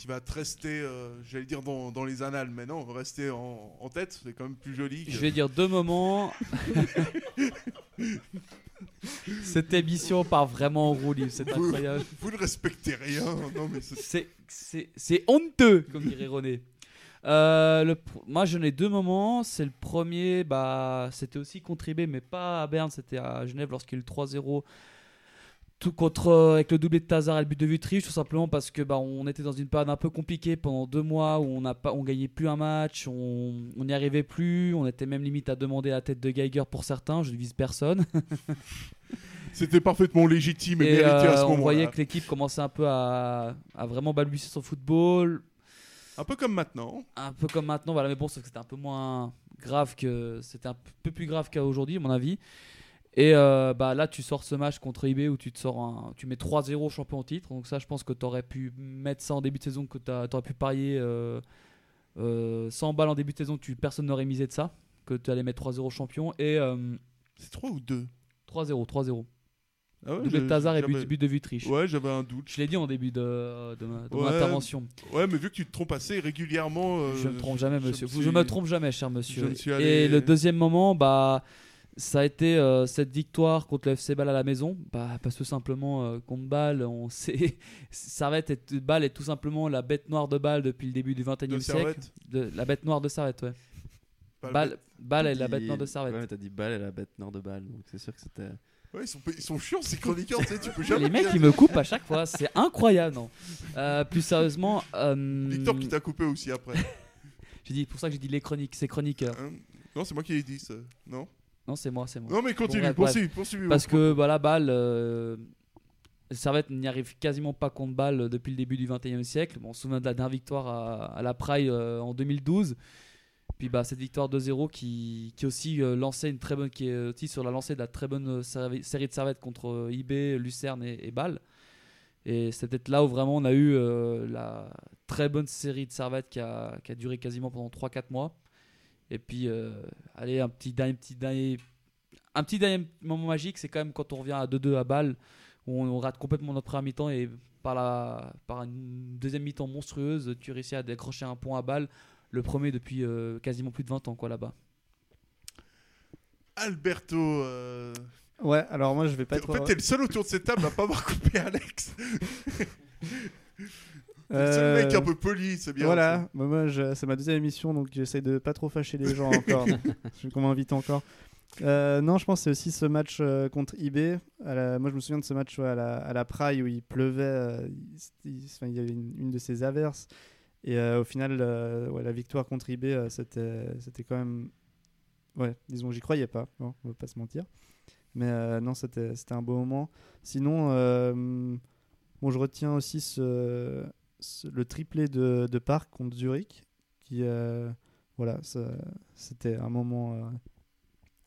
[0.02, 3.72] qui va te rester, euh, j'allais dire dans, dans les annales, mais non, rester en,
[3.80, 5.06] en tête, c'est quand même plus joli.
[5.06, 6.34] que- Je vais dire deux moments.
[9.44, 12.04] Cette émission part vraiment en roue libre, c'est incroyable.
[12.20, 13.26] Vous ne respectez rien.
[13.56, 16.62] Non, mais c'est- honteux, comme dirait René.
[17.24, 17.96] Euh, le
[18.26, 19.44] moi j'en ai deux moments.
[19.44, 23.98] C'est le premier, bah, c'était aussi contribué, mais pas à Berne, c'était à Genève lorsqu'il
[23.98, 24.64] y a eu le 3-0.
[25.82, 28.48] Tout contre, euh, avec le doublé de Tazar et le but de Vutriche, tout simplement
[28.48, 31.46] parce que bah, on était dans une période un peu compliquée pendant deux mois où
[31.46, 35.08] on n'a pas, on gagnait plus un match, on on n'y arrivait plus, on était
[35.08, 38.06] même limite à demander la tête de Geiger pour certains, je ne vise personne.
[39.54, 41.62] C'était parfaitement légitime et, Et mérité à euh, ce on moment-là.
[41.64, 45.42] voyait que l'équipe commençait un peu à, à vraiment balbutier son football.
[46.16, 47.04] Un peu comme maintenant.
[47.16, 48.08] Un peu comme maintenant, voilà.
[48.08, 50.40] Mais bon, sauf que c'était un peu moins grave que.
[50.44, 52.38] C'était un peu plus grave qu'à aujourd'hui, à mon avis.
[53.16, 56.14] Et euh, bah là, tu sors ce match contre IB où tu te sors un,
[56.16, 57.50] tu mets 3-0 champion en titre.
[57.50, 59.98] Donc ça, je pense que tu aurais pu mettre ça en début de saison, que
[59.98, 61.42] tu aurais pu parier euh,
[62.18, 64.74] euh, 100 balles en début de saison, tu, personne n'aurait misé de ça,
[65.06, 66.32] que tu allais mettre 3-0 champion.
[66.40, 66.78] Et euh,
[67.36, 68.08] c'est 3 ou 2
[68.50, 69.26] 3-0, 3-0.
[70.08, 71.68] Ah ouais, de Tazar et but, but de Vutriche.
[71.68, 72.46] Ouais, j'avais un doute.
[72.48, 74.88] Je l'ai dit en début de, de ma, de mon Ouais, intervention.
[75.14, 77.02] Ouais, mais vu que tu te trompes assez régulièrement.
[77.02, 78.08] euh, Je me trompe jamais, monsieur.
[78.08, 79.54] Je suis- me trompe jamais, cher monsieur.
[79.68, 81.44] Et allé- le deuxième moment, bah,
[81.98, 84.78] ça a été euh, cette victoire contre le FC Bâle à la maison.
[84.92, 87.58] Bah, parce que simplement, euh, contre Bâle, on sait.
[87.90, 91.24] Servette est, Bâle est tout simplement la bête noire de Bâle depuis le début du
[91.24, 92.00] 21 De e siècle.
[92.30, 93.54] De, la bête noire de Servette, ouais.
[94.52, 96.16] Bâle, Bâle est la bête noire de Servette.
[96.16, 98.50] Ouais, t'as dit balle et la bête nord de balle, donc c'est sûr que c'était.
[98.94, 101.06] Ouais, ils sont, ils sont chiants ces chroniqueurs, tu sais, tu peux jamais.
[101.06, 103.30] Les mecs, ils me coupent à chaque fois, c'est incroyable, non
[103.78, 106.76] Euh, Plus sérieusement, euh, Victor qui t'a coupé aussi après.
[107.64, 109.36] j'ai dit pour ça que j'ai dit les chroniques, c'est chroniqueurs.
[109.40, 109.52] Hein?
[109.96, 110.74] Non, c'est moi qui l'ai dit ça.
[111.08, 111.28] Non?
[111.68, 112.32] Non, c'est moi, c'est moi.
[112.32, 113.34] Non, mais continue, bref, poursuis, bref.
[113.34, 115.38] poursuis, Parce que voilà, Bâle, euh,
[116.32, 119.60] Servette n'y arrive quasiment pas contre Bâle depuis le début du 21e siècle.
[119.60, 122.76] Bon, on se souvient de la dernière victoire à, à la Praille euh, en 2012.
[123.58, 126.98] Puis bah, cette victoire 2-0 qui, qui aussi euh, lançait une très bonne, qui est
[127.10, 130.38] aussi sur la lancée de la très bonne euh, série de Servette contre euh, IB,
[130.40, 131.40] Lucerne et, et Bâle.
[132.26, 134.72] Et c'est peut-être là où vraiment on a eu euh, la
[135.06, 138.36] très bonne série de Servette qui a, qui a duré quasiment pendant 3-4 mois.
[139.12, 139.74] Et puis, euh,
[140.16, 141.58] allez, un petit dernier, petit dernier,
[142.34, 145.18] un petit dernier moment magique, c'est quand même quand on revient à 2-2 à balle,
[145.68, 147.30] où on, on rate complètement notre première mi-temps et
[147.62, 151.90] par, la, par une deuxième mi-temps monstrueuse, tu réussis à décrocher un point à balle,
[152.32, 154.54] le premier depuis euh, quasiment plus de 20 ans quoi là-bas.
[156.56, 157.18] Alberto.
[157.18, 157.94] euh,
[158.42, 159.50] Ouais, alors moi je vais pas être.
[159.50, 161.96] En fait, t'es le seul autour de cette table à pas avoir coupé Alex.
[164.32, 165.86] T'es le seul Euh, mec un peu poli, c'est bien.
[165.86, 169.14] Voilà, bah, moi je- c'est ma deuxième émission donc j'essaie de pas trop fâcher les
[169.14, 169.66] gens encore.
[170.24, 171.02] je qu'on m'invite encore.
[171.62, 174.18] Euh, non, je pense que c'est aussi ce match euh, contre IB.
[174.46, 176.62] À la- moi je me souviens de ce match ouais, à, la, à la Praille
[176.64, 177.70] où il pleuvait,
[178.24, 180.08] il, enfin, il y avait une, une de ces averses.
[180.64, 181.42] Et au final,
[181.92, 184.50] ouais, la victoire contre IB, c'était c'était quand même.
[185.36, 187.46] Ouais, disons, j'y croyais pas, bon, on va pas se mentir.
[188.16, 189.90] Mais non, c'était c'était un beau moment.
[190.24, 190.68] Sinon,
[192.22, 193.84] bon, je retiens aussi ce-
[194.52, 196.64] le triplé de, de Park contre Zurich,
[197.00, 197.72] qui, euh,
[198.18, 198.40] voilà,
[199.16, 200.22] c'était un moment euh,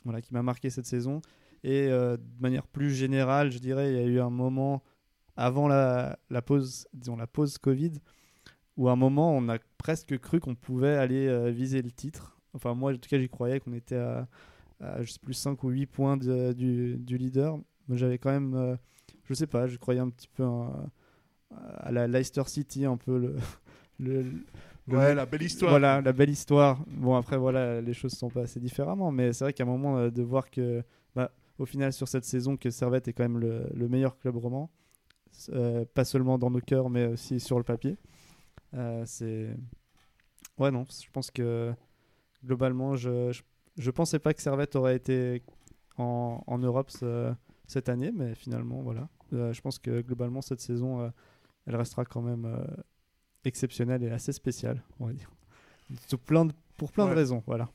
[0.04, 1.22] voilà, qui m'a marqué cette saison.
[1.62, 4.82] Et euh, de manière plus générale, je dirais, il y a eu un moment
[5.36, 7.92] avant la, la pause, disons la pause Covid,
[8.76, 12.38] où à un moment on a presque cru qu'on pouvait aller euh, viser le titre.
[12.52, 14.28] Enfin, moi, en tout cas, j'y croyais qu'on était à,
[14.80, 17.58] à, je sais plus 5 ou 8 points du, du leader.
[17.88, 18.78] Mais j'avais quand même,
[19.24, 20.44] je sais pas, je croyais un petit peu
[21.78, 23.36] à la Leicester City, un peu
[23.98, 24.24] le.
[24.86, 25.70] Ouais, la belle histoire.
[25.70, 26.78] Voilà, la belle histoire.
[26.86, 30.10] Bon, après, voilà, les choses sont passées différemment, mais c'est vrai qu'à un moment, euh,
[30.10, 30.82] de voir que,
[31.14, 34.36] bah, au final, sur cette saison, que Servette est quand même le, le meilleur club
[34.36, 34.70] roman,
[35.50, 37.96] euh, pas seulement dans nos cœurs, mais aussi sur le papier,
[38.74, 39.56] euh, c'est.
[40.58, 41.72] Ouais, non, je pense que
[42.44, 43.42] globalement, je, je,
[43.78, 45.42] je pensais pas que Servette aurait été
[45.96, 47.32] en, en Europe ce-
[47.66, 49.08] cette année, mais finalement, voilà.
[49.32, 51.10] Euh, je pense que globalement, cette saison,
[51.66, 52.64] elle restera quand même euh,
[53.44, 55.30] exceptionnelle et assez spéciale, on va dire.
[56.08, 57.10] Sous plein de- pour plein Ouais.
[57.10, 57.70] de raisons, voilà.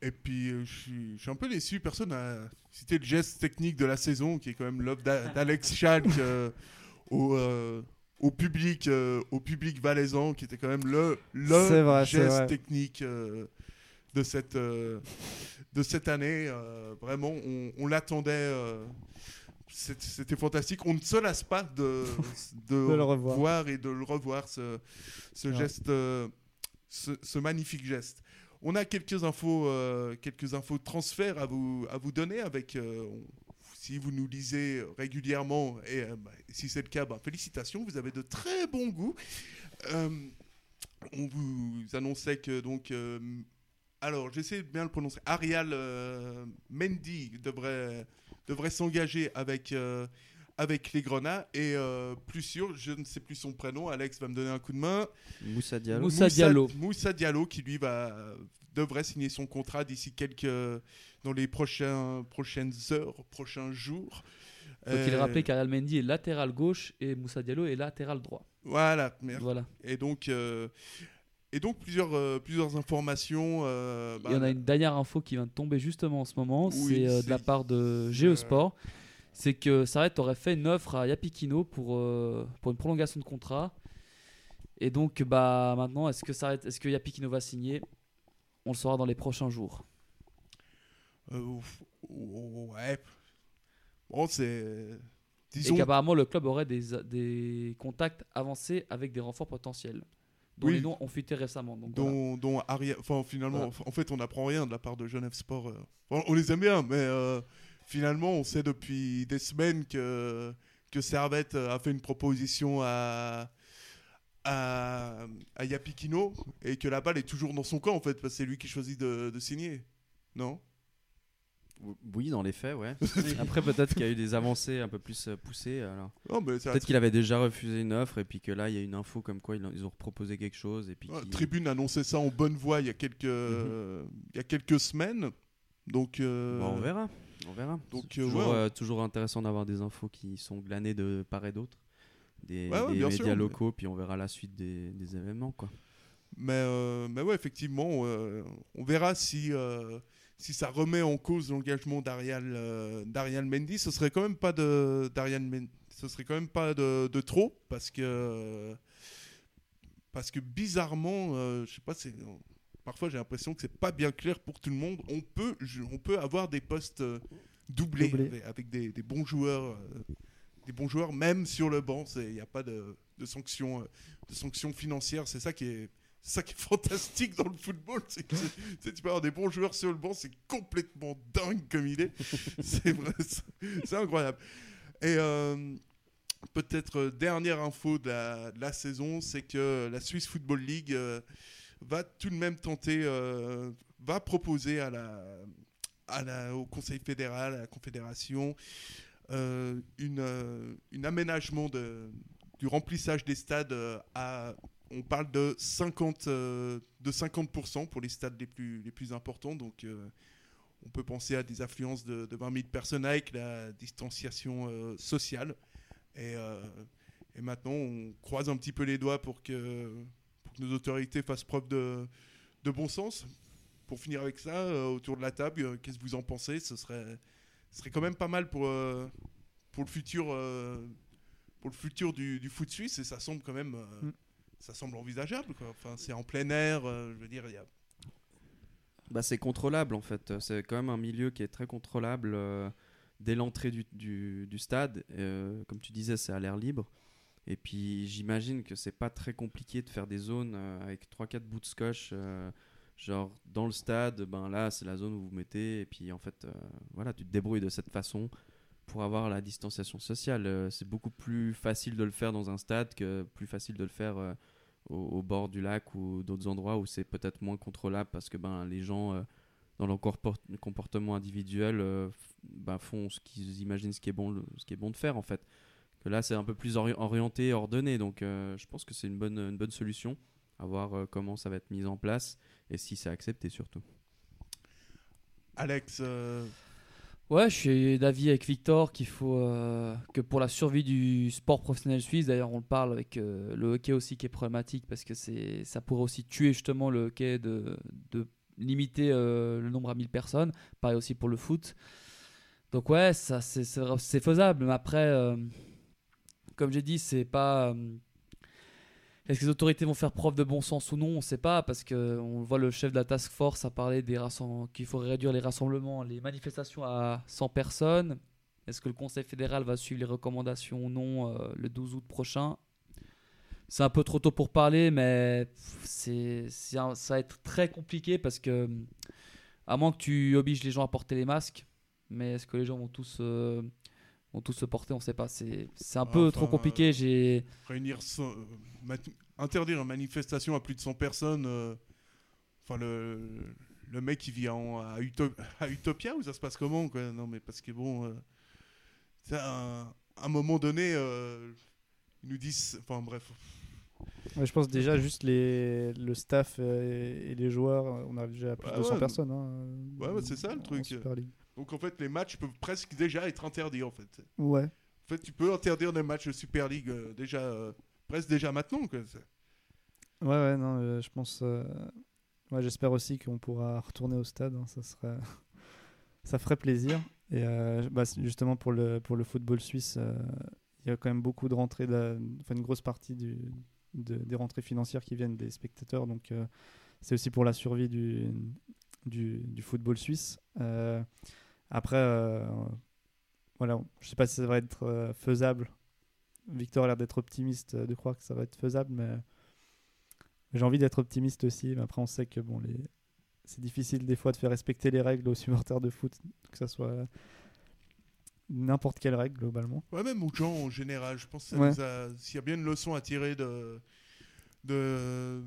[0.00, 1.80] Et puis, euh, je suis- un peu déçu.
[1.80, 2.36] Personne n'a
[2.70, 6.06] cité le geste technique de la saison, qui est quand même l'œuvre d'A- d'Alex Schalk
[6.18, 6.50] euh,
[7.10, 7.82] au, euh,
[8.20, 8.88] au public,
[9.30, 15.82] au public valaisan, qui était quand même le, le vrai, geste technique de cette, de
[15.82, 16.50] cette année.
[17.00, 18.52] vraiment, on, on l'attendait.
[19.70, 20.84] C'était fantastique.
[20.86, 22.04] On ne se lasse pas de,
[22.68, 23.36] de, De le revoir.
[23.36, 24.78] voir et de le revoir, ce,
[25.34, 25.54] ce Ouais.
[25.56, 26.28] geste, euh,
[26.88, 28.22] ce, ce magnifique geste.
[28.62, 32.76] On a quelques infos, euh, quelques infos de transfert à vous, à vous donner avec.
[32.76, 33.08] euh,
[33.74, 37.96] si vous nous lisez régulièrement, et euh, bah, si c'est le cas, bah, félicitations, vous
[37.96, 39.14] avez de très bons goûts.
[41.12, 42.92] On vous annonçait que donc.
[44.00, 45.20] alors, j'essaie de bien le prononcer.
[45.26, 48.06] Arial euh, Mendy devrait,
[48.48, 50.06] devrait s'engager avec, euh,
[50.56, 51.48] avec les Grenats.
[51.54, 53.88] Et euh, plus sûr, je ne sais plus son prénom.
[53.88, 55.06] Alex va me donner un coup de main.
[55.42, 56.00] Moussa Diallo.
[56.02, 56.68] Moussa Diallo.
[56.76, 58.16] Moussa Diallo qui lui va,
[58.74, 60.46] devrait signer son contrat d'ici quelques.
[61.24, 64.22] dans les prochains, prochaines heures, prochains jours.
[64.86, 68.46] Faut il Euh, rappeler qu'Ariel Mendy est latéral gauche et Moussa Diallo est latéral droit.
[68.62, 69.42] Voilà, merci.
[69.42, 69.66] Voilà.
[69.82, 70.68] Et donc, euh,
[71.52, 73.60] et donc plusieurs, euh, plusieurs informations.
[73.64, 76.24] euh, Il y en bah, a une dernière info qui vient de tomber justement en
[76.24, 78.74] ce moment, Oui, c'est euh, de la part de Geosport.
[79.32, 81.86] C'est que Sarret aurait fait une offre à Yapikino pour,
[82.60, 83.72] pour une prolongation de contrat.
[84.80, 87.80] Et donc, bah, maintenant, est-ce que, Sarret- est-ce que Yapikino va signer?
[88.64, 89.84] On le saura dans les prochains jours.
[91.32, 92.98] ouf, ouais.
[94.10, 94.44] Bon, c'est.
[94.44, 94.98] Et
[95.60, 95.76] Disons.
[95.76, 100.04] qu'apparemment, le club aurait des, des contacts avancés avec des renforts potentiels,
[100.58, 100.74] dont Oui.
[100.74, 101.76] les noms ont fuité récemment.
[101.76, 102.10] Donc, voilà.
[102.10, 103.74] dont, dont Ariel- enfin finalement, Voilà.
[103.86, 105.68] en fait, on n'apprend rien de la part de Genève Sport.
[105.68, 105.74] euh.
[106.10, 107.40] Enfin, on les aime bien, mais euh,
[107.84, 110.54] finalement, on sait depuis des semaines que
[110.90, 113.50] que Servette euh, a fait une proposition à
[114.44, 116.32] à, à Yapikino
[116.62, 118.56] et que la balle est toujours dans son camp en fait, parce que c'est lui
[118.56, 119.82] qui choisit de, de signer,
[120.34, 120.58] non?
[122.14, 122.96] Oui, dans les faits, ouais.
[123.40, 125.80] Après, peut-être qu'il y a eu des avancées un peu plus euh, poussées.
[125.80, 126.10] Alors.
[126.28, 128.74] Non, mais ça- Peut-être qu'il avait déjà refusé une offre et puis que là, il
[128.74, 130.90] y a une info comme quoi ils ont, proposé quelque chose.
[130.90, 134.38] Et puis Tribune a annoncé ça en bonne voie il y a quelques il y
[134.38, 135.30] a quelques semaines,
[135.86, 137.08] donc euh, Bah, on verra.
[137.48, 137.78] On verra.
[137.90, 141.46] Donc, euh, toujours, ouais, euh, toujours intéressant d'avoir des infos qui sont glanées de part
[141.46, 141.78] et d'autre.
[142.42, 144.90] Des, Ouais, ouais, des bien médias sûr, mais- locaux, puis on verra la suite des,
[144.90, 145.52] des événements.
[145.52, 145.70] Quoi.
[146.36, 148.42] Mais, euh, mais ouais, effectivement, euh,
[148.74, 149.98] on verra si, euh,
[150.38, 153.78] si ça remet en cause l'engagement d'Ariel euh, d'Ariel Mendy.
[153.78, 157.20] Ce serait quand même pas de d'Ariel Men- ce serait quand même pas de, de
[157.20, 158.74] trop parce que
[160.12, 162.14] parce que bizarrement, euh, je sais pas, c'est
[162.84, 165.00] parfois j'ai l'impression que c'est pas bien clair pour tout le monde.
[165.08, 167.18] On peut je- on peut avoir des postes euh,
[167.68, 169.64] doublés, avec, avec des, des bons joueurs.
[169.64, 170.14] euh,
[170.66, 173.84] des bons joueurs, même sur le banc, il n'y a pas de, de sanctions, euh,
[174.28, 175.26] de sanctions financières.
[175.26, 175.88] C'est ça qui est,
[176.28, 178.02] ça qui est fantastique dans le football.
[178.08, 178.36] C'est que
[178.90, 181.88] tu peux avoir des bons joueurs sur le banc, c'est complètement dingue comme
[182.62, 184.38] c'est vrai, c'est- incroyable.
[185.00, 185.74] Et euh,
[186.52, 191.20] peut-être euh, dernière info de la, saison, c'est que la Swiss Football League euh,
[191.80, 193.04] va tout de même tenter,
[194.04, 194.82] va proposer
[196.52, 198.54] au Conseil fédéral, à la Confédération,
[199.30, 201.70] une, aménagement
[202.58, 203.74] du remplissage des stades
[204.14, 204.54] à
[204.90, 209.54] on parle de 50 euh, de 50% pour les stades les plus les plus importants.
[209.54, 210.08] Donc euh,
[210.84, 214.96] on peut penser à des affluences de, de 20 000 personnes avec la distanciation euh,
[214.96, 215.54] sociale.
[216.14, 216.62] Et, euh,
[217.34, 220.04] et maintenant on croise un petit peu les doigts pour que,
[220.58, 222.08] nos autorités fassent preuve de,
[222.64, 223.26] bon sens.
[223.86, 226.60] Pour finir avec ça autour de la table qu'est-ce que vous en pensez?
[226.60, 227.18] Ce serait
[227.70, 228.68] ce serait quand même pas mal pour,
[229.70, 230.26] pour le futur,
[231.60, 232.98] pour le futur du, foot suisse.
[232.98, 234.10] Et ça semble quand même Mm.
[234.58, 235.54] Ça semble envisageable.
[235.54, 235.68] Quoi.
[235.70, 237.64] Enfin, c'est en plein air, euh, je veux dire, il y a...
[239.10, 240.38] Bah, c'est contrôlable en fait.
[240.40, 242.68] C'est quand même un milieu qui est très contrôlable euh,
[243.20, 245.02] dès l'entrée du, du- stade.
[245.12, 246.86] Euh, comme tu disais, c'est à l'air libre.
[247.46, 251.60] Et puis j'imagine que c'est pas très compliqué de faire des zones avec 3-4 bouts
[251.60, 252.12] de scotch.
[252.98, 255.80] genre dans le stade, ben là c'est la zone où vous mettez.
[255.80, 256.46] Et puis en fait,
[256.92, 258.28] voilà, tu te débrouilles de cette façon
[258.88, 260.46] pour avoir la distanciation sociale.
[260.46, 263.84] Euh, c'est beaucoup plus facile de le faire dans un stade que plus facile de
[263.84, 264.34] le faire euh,
[264.88, 268.64] au, bord du lac ou d'autres endroits où c'est peut-être moins contrôlable parce que ben,
[268.64, 269.22] les gens, euh,
[269.78, 270.00] dans leur
[270.60, 272.10] comportement individuel,
[272.42, 275.16] ben, font ce qu'ils imaginent ce qui, est bon, ce qui est bon de faire
[275.16, 275.46] en fait.
[276.00, 277.98] Que là, c'est un peu plus ori- orienté, ordonné.
[277.98, 280.16] Donc, je pense que c'est une bonne, solution
[280.58, 282.38] à voir comment ça va être mis en place
[282.70, 283.82] et si c'est accepté surtout.
[285.56, 286.02] Alex,
[287.30, 291.60] Ouais, je suis d'avis avec Victor qu'il faut euh, que pour la survie du sport
[291.60, 295.04] professionnel suisse, d'ailleurs on le parle avec euh, le hockey aussi qui est problématique parce
[295.04, 297.76] que c'est ça pourrait aussi tuer justement le hockey de,
[298.12, 298.26] de
[298.56, 300.52] limiter euh, le nombre à 1000 personnes.
[300.80, 301.74] Pareil aussi pour le foot.
[302.72, 305.36] Donc ouais, ça c'est faisable, mais après,
[306.56, 307.74] comme j'ai dit, c'est pas.
[309.28, 311.08] Est-ce que les autorités vont faire preuve de bon sens ou non?
[311.08, 313.70] On ne sait pas parce que on voit le chef de la task force a
[313.70, 314.18] parlé des
[314.72, 318.18] qu'il faut réduire les rassemblements, les manifestations à 100 personnes.
[318.66, 322.04] Est-ce que le Conseil fédéral va suivre les recommandations ou non euh, le 12 août
[322.08, 322.56] prochain?
[323.68, 325.46] C'est un peu trop tôt pour parler, mais
[325.84, 328.66] c'est, ça va être très compliqué parce que
[329.66, 331.66] à moins que tu obliges les gens à porter les masques,
[332.08, 333.60] mais est-ce que les gens vont tous euh,
[334.32, 335.28] vont tous se porter On ne sait pas.
[335.28, 336.92] C'est, un peu trop compliqué.
[336.92, 338.32] J'ai réunir cent-
[338.90, 338.96] euh,
[339.38, 341.74] interdire une manifestation à plus de 100 personnes euh,
[342.64, 343.28] enfin le
[343.90, 347.10] le mec qui vit en, à, Uto- à Utopia ou ça se passe comment quoi?
[347.12, 348.14] Non mais parce que bon euh,
[349.32, 351.52] un- à un moment donné euh,
[352.22, 353.30] ils nous disent enfin bref
[354.36, 358.32] Ouais, je pense déjà juste les, le staff euh, et les joueurs, euh, on arrive
[358.32, 358.98] déjà à plus Ouais, de 100 ouais.
[358.98, 359.30] personnes.
[359.32, 359.66] hein,
[359.98, 361.30] ouais, c'est ça le truc Super League.
[361.58, 364.64] Donc en fait les matchs peuvent presque déjà être interdits en fait Ouais.
[364.64, 367.72] en fait tu peux interdire des matchs de Super League euh, déjà euh,
[368.06, 369.00] presque déjà maintenant quoi
[370.20, 371.42] Ouais, ouais, non, euh, je pense.
[371.42, 374.54] ouais, j'espère aussi qu'on pourra retourner au stade.
[374.54, 375.16] hein, ça serait,
[376.24, 377.00] ça ferait plaisir.
[377.30, 377.44] Et
[377.90, 379.98] bah, justement pour le pour le football suisse,
[380.84, 383.36] il y a quand même beaucoup de rentrées, de- enfin une grosse partie du,
[383.94, 386.06] de- des rentrées financières qui viennent des spectateurs.
[386.06, 386.32] Donc
[387.00, 388.32] c'est aussi pour la survie du
[389.06, 390.38] du, du football suisse.
[390.60, 391.00] Euh,
[391.70, 392.44] après, euh,
[393.58, 395.70] voilà, je sais pas si ça va être euh, faisable.
[396.48, 399.16] Victor a l'air d'être optimiste, euh, de croire que ça va être faisable, mais
[400.54, 402.76] j'ai envie d'être optimiste aussi, mais après on sait que bon, les...
[403.44, 406.12] c'est difficile des fois de faire respecter les règles aux supporters de foot,
[406.50, 407.06] que ça soit
[408.48, 409.84] n'importe quelle règle globalement.
[409.92, 411.18] Ouais, même aux gens en général.
[411.18, 411.72] Je pense que Ouais.
[412.16, 413.78] s'il y a bien une leçon à tirer de,
[414.64, 415.42] de,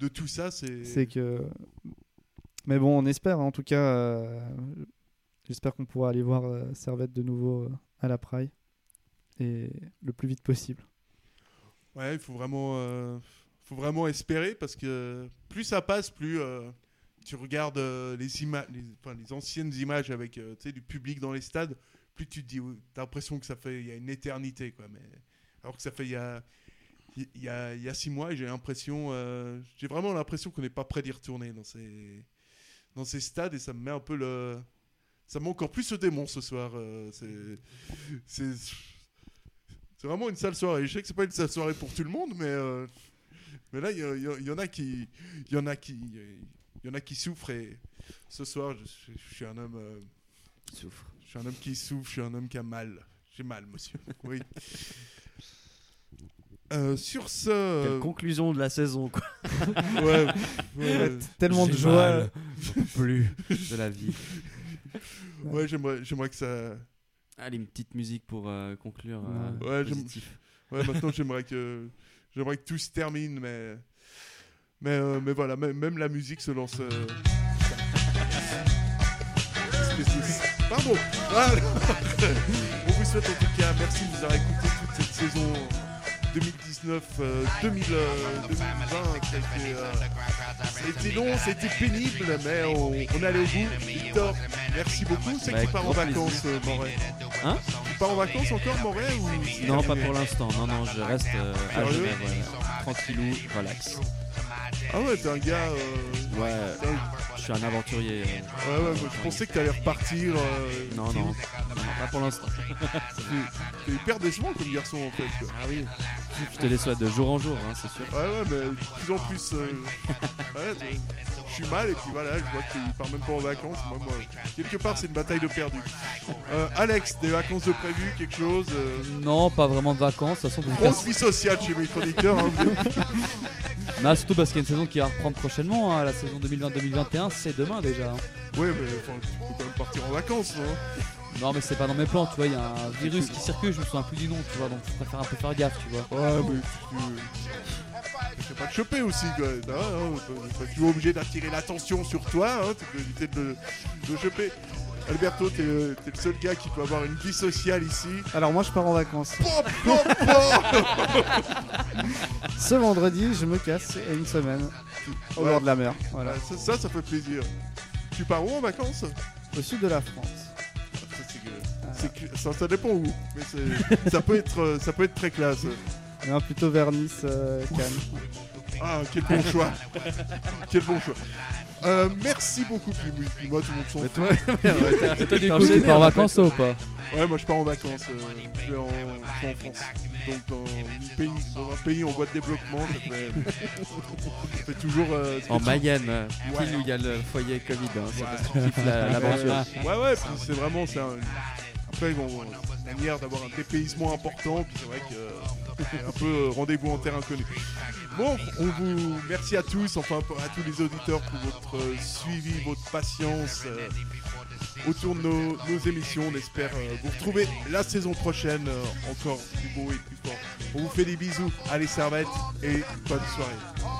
[0.00, 0.84] de tout ça, c'est.
[0.84, 1.46] C'est que.
[2.66, 3.76] Mais bon, on espère en tout cas.
[3.76, 4.40] euh,
[5.52, 8.50] J'espère qu'on pourra aller voir euh, Servette de nouveau euh, à la Praille
[9.38, 9.68] et
[10.00, 10.82] le plus vite possible.
[11.94, 13.18] Ouais, il faut vraiment, euh,
[13.60, 16.40] faut vraiment espérer parce que plus ça passe, plus
[17.26, 17.78] tu regardes
[18.18, 18.66] les, images,
[18.98, 21.76] enfin, les anciennes images avec du public dans les stades,
[22.14, 22.60] plus tu te dis,
[22.94, 24.86] t'as l'impression que ça fait il y a une éternité, quoi.
[24.88, 25.02] Mais
[25.62, 26.42] alors que ça fait il y a,
[27.14, 29.10] il y a, il y a six mois, j'ai l'impression,
[29.76, 32.24] j'ai vraiment l'impression qu'on n'est pas prêt d'y retourner dans ces,
[32.94, 34.58] dans ces stades et ça me met un peu le,
[35.32, 36.72] ça met encore plus ce démon ce soir.
[36.74, 37.10] euh,
[38.26, 38.44] c'est,
[40.04, 40.86] vraiment une sale soirée.
[40.86, 42.86] Je sais que c'est pas une sale soirée pour tout le monde, mais, euh,
[43.72, 45.08] mais là, il y, en a qui,
[45.48, 45.98] il y en a qui,
[46.84, 47.48] il y en a qui souffrent.
[47.48, 47.78] Et
[48.28, 49.76] ce soir, je, suis un homme.
[49.76, 50.00] euh,
[50.74, 51.06] souffre.
[51.24, 52.04] Je suis un homme qui souffre.
[52.08, 53.02] Je suis un homme qui a mal.
[53.34, 53.98] J'ai mal, monsieur.
[54.24, 54.38] Oui.
[56.74, 57.84] Euh, sur ce.
[57.88, 59.22] Quelle conclusion de la saison, quoi.
[60.02, 60.26] ouais,
[60.76, 61.18] ouais.
[61.38, 62.28] Tellement de joie.
[62.94, 63.30] plus
[63.70, 64.14] de la vie.
[65.44, 66.76] Ouais, j'aimerais, j'aimerais que ça.
[67.38, 69.22] Allez, une petite musique pour euh, conclure.
[69.28, 69.50] euh,
[70.70, 71.88] Ouais, maintenant j'aimerais que
[72.34, 73.76] j'aimerais que tout se termine, mais
[74.80, 76.78] mais euh, mais voilà, même, même la musique se lance.
[76.80, 76.88] euh,
[80.68, 80.94] Pardon.
[81.30, 81.54] Voilà.
[82.88, 85.52] On vous souhaite en tout cas merci de nous avoir écouté toute cette saison
[86.34, 88.06] 2019 euh, 2000, euh,
[88.48, 88.56] 2020
[89.22, 92.92] ça a été, euh, ça a été long, ça a été pénible, mais on, on
[92.94, 93.86] est allé au bout.
[93.86, 94.34] Victor,
[94.74, 95.38] merci beaucoup.
[95.42, 96.94] C'est que tu pars en vacances, euh, Moret.
[97.44, 97.56] Hein
[97.90, 100.48] Tu pars en vacances encore, Moret ou Non, pas pour l'instant.
[100.58, 102.18] Non, non, je reste euh, à Genève.
[102.82, 103.98] Tranquillou, relax.
[104.94, 105.54] Ah ouais, t'es un gars.
[105.56, 108.22] euh, Ouais, un- je suis un aventurier.
[108.22, 108.24] euh.
[108.78, 110.34] Ouais, ouais, moi, je pensais que t'allais repartir.
[110.36, 111.34] euh, Non, non, non,
[112.00, 112.46] pas pour l'instant.
[113.86, 115.24] T'es- hyper décevant comme garçon en fait.
[115.38, 115.48] quoi.
[115.62, 115.84] Ah oui.
[116.54, 118.04] Je te les souhaite de jour en jour, hein, c'est sûr.
[118.12, 119.50] Ouais, ouais, mais de plus en plus.
[119.52, 119.66] euh,
[120.54, 120.74] ouais,
[121.48, 123.78] je suis mal et puis voilà, je vois que tu pars même pas en vacances.
[123.90, 124.14] Moi, moi,
[124.56, 125.78] quelque part, c'est une bataille de perdu.
[126.52, 130.38] Euh, Alex, des vacances de prévu, quelque chose euh, Non, pas vraiment de vacances.
[130.42, 132.38] De toute façon, vous Grosse vie sociale chez mes chroniqueurs.
[132.38, 132.50] hein,
[134.02, 135.96] Non, surtout parce qu'il y a une saison qui va reprendre prochainement.
[135.96, 138.10] hein, La saison 2020-2021, c'est demain déjà.
[138.10, 138.16] hein.
[138.58, 141.86] Ouais, mais enfin, tu peux quand même partir en vacances, non Non, mais c'est pas
[141.86, 142.46] dans mes plans, tu vois.
[142.46, 144.68] Il y a un virus qui circule, je me souviens plus du nom, tu vois.
[144.68, 146.20] Donc je préfère un peu faire gaffe, tu vois.
[146.20, 146.60] Ouais, mais
[148.38, 148.44] tu.
[148.48, 149.46] Tu pas te choper aussi, quoi.
[149.64, 152.72] T'es pas toujours obligé d'attirer l'attention sur toi, hein.
[152.78, 153.56] Tu peux éviter de le,
[154.06, 154.52] de le choper.
[155.08, 158.08] Alberto, t'es le, seul gars qui peut avoir une vie sociale ici.
[158.34, 159.34] Alors moi je pars en vacances.
[162.58, 164.68] Ce vendredi, je me casse et une semaine
[165.36, 165.94] au bord de la mer.
[166.12, 166.34] Voilà.
[166.48, 167.42] Ça, ça, ça fait plaisir.
[168.16, 169.04] Tu pars où en vacances?
[169.56, 170.26] Au sud de la France.
[172.34, 173.04] Ça, dépend où.
[173.36, 175.64] Mais c'est- ça, peut être, euh, ça peut être très classe.
[176.28, 178.20] Non, plutôt vers Nice, euh, Cannes.
[178.80, 179.70] Ah, quel bon choix.
[180.70, 181.14] quel bon choix.
[181.84, 184.12] Euh, merci beaucoup, puis moi, tout le monde s'en fout.
[185.48, 186.74] toi, tu pars en vacances ou pas
[187.14, 188.02] Ouais, moi je pars en vacances.
[188.08, 188.14] euh,
[188.66, 189.84] je, vais en, je vais en France.
[190.26, 193.30] Donc dans, un pays, dans un pays en voie de développement, ça fait,
[194.56, 195.06] ça fait toujours.
[195.12, 196.26] euh, ça En Mayenne, euh,
[196.58, 196.64] Ouais.
[196.66, 197.78] pile où il y a le foyer Covid.
[197.98, 199.52] hein, c'est la- l'aventure.
[199.84, 200.86] Ouais, ouais, puis c'est vraiment.
[200.86, 201.18] c'est un-
[201.92, 202.26] Après, bon,
[202.84, 205.28] c'est une manière d'avoir un dépaysement important, puis c'est vrai que euh,
[206.06, 207.46] un peu euh, rendez-vous en terre inconnue.
[208.16, 212.60] Bon, on vous merci à tous, enfin à tous les auditeurs pour votre euh, suivi,
[212.64, 213.88] votre patience euh,
[214.88, 216.24] autour de nos, émissions.
[216.32, 216.70] On espère
[217.02, 218.68] vous retrouver la saison prochaine
[219.10, 220.38] encore plus beau et plus fort.
[220.74, 222.26] On vous fait des bisous, allez servettes
[222.62, 223.92] et bonne soirée.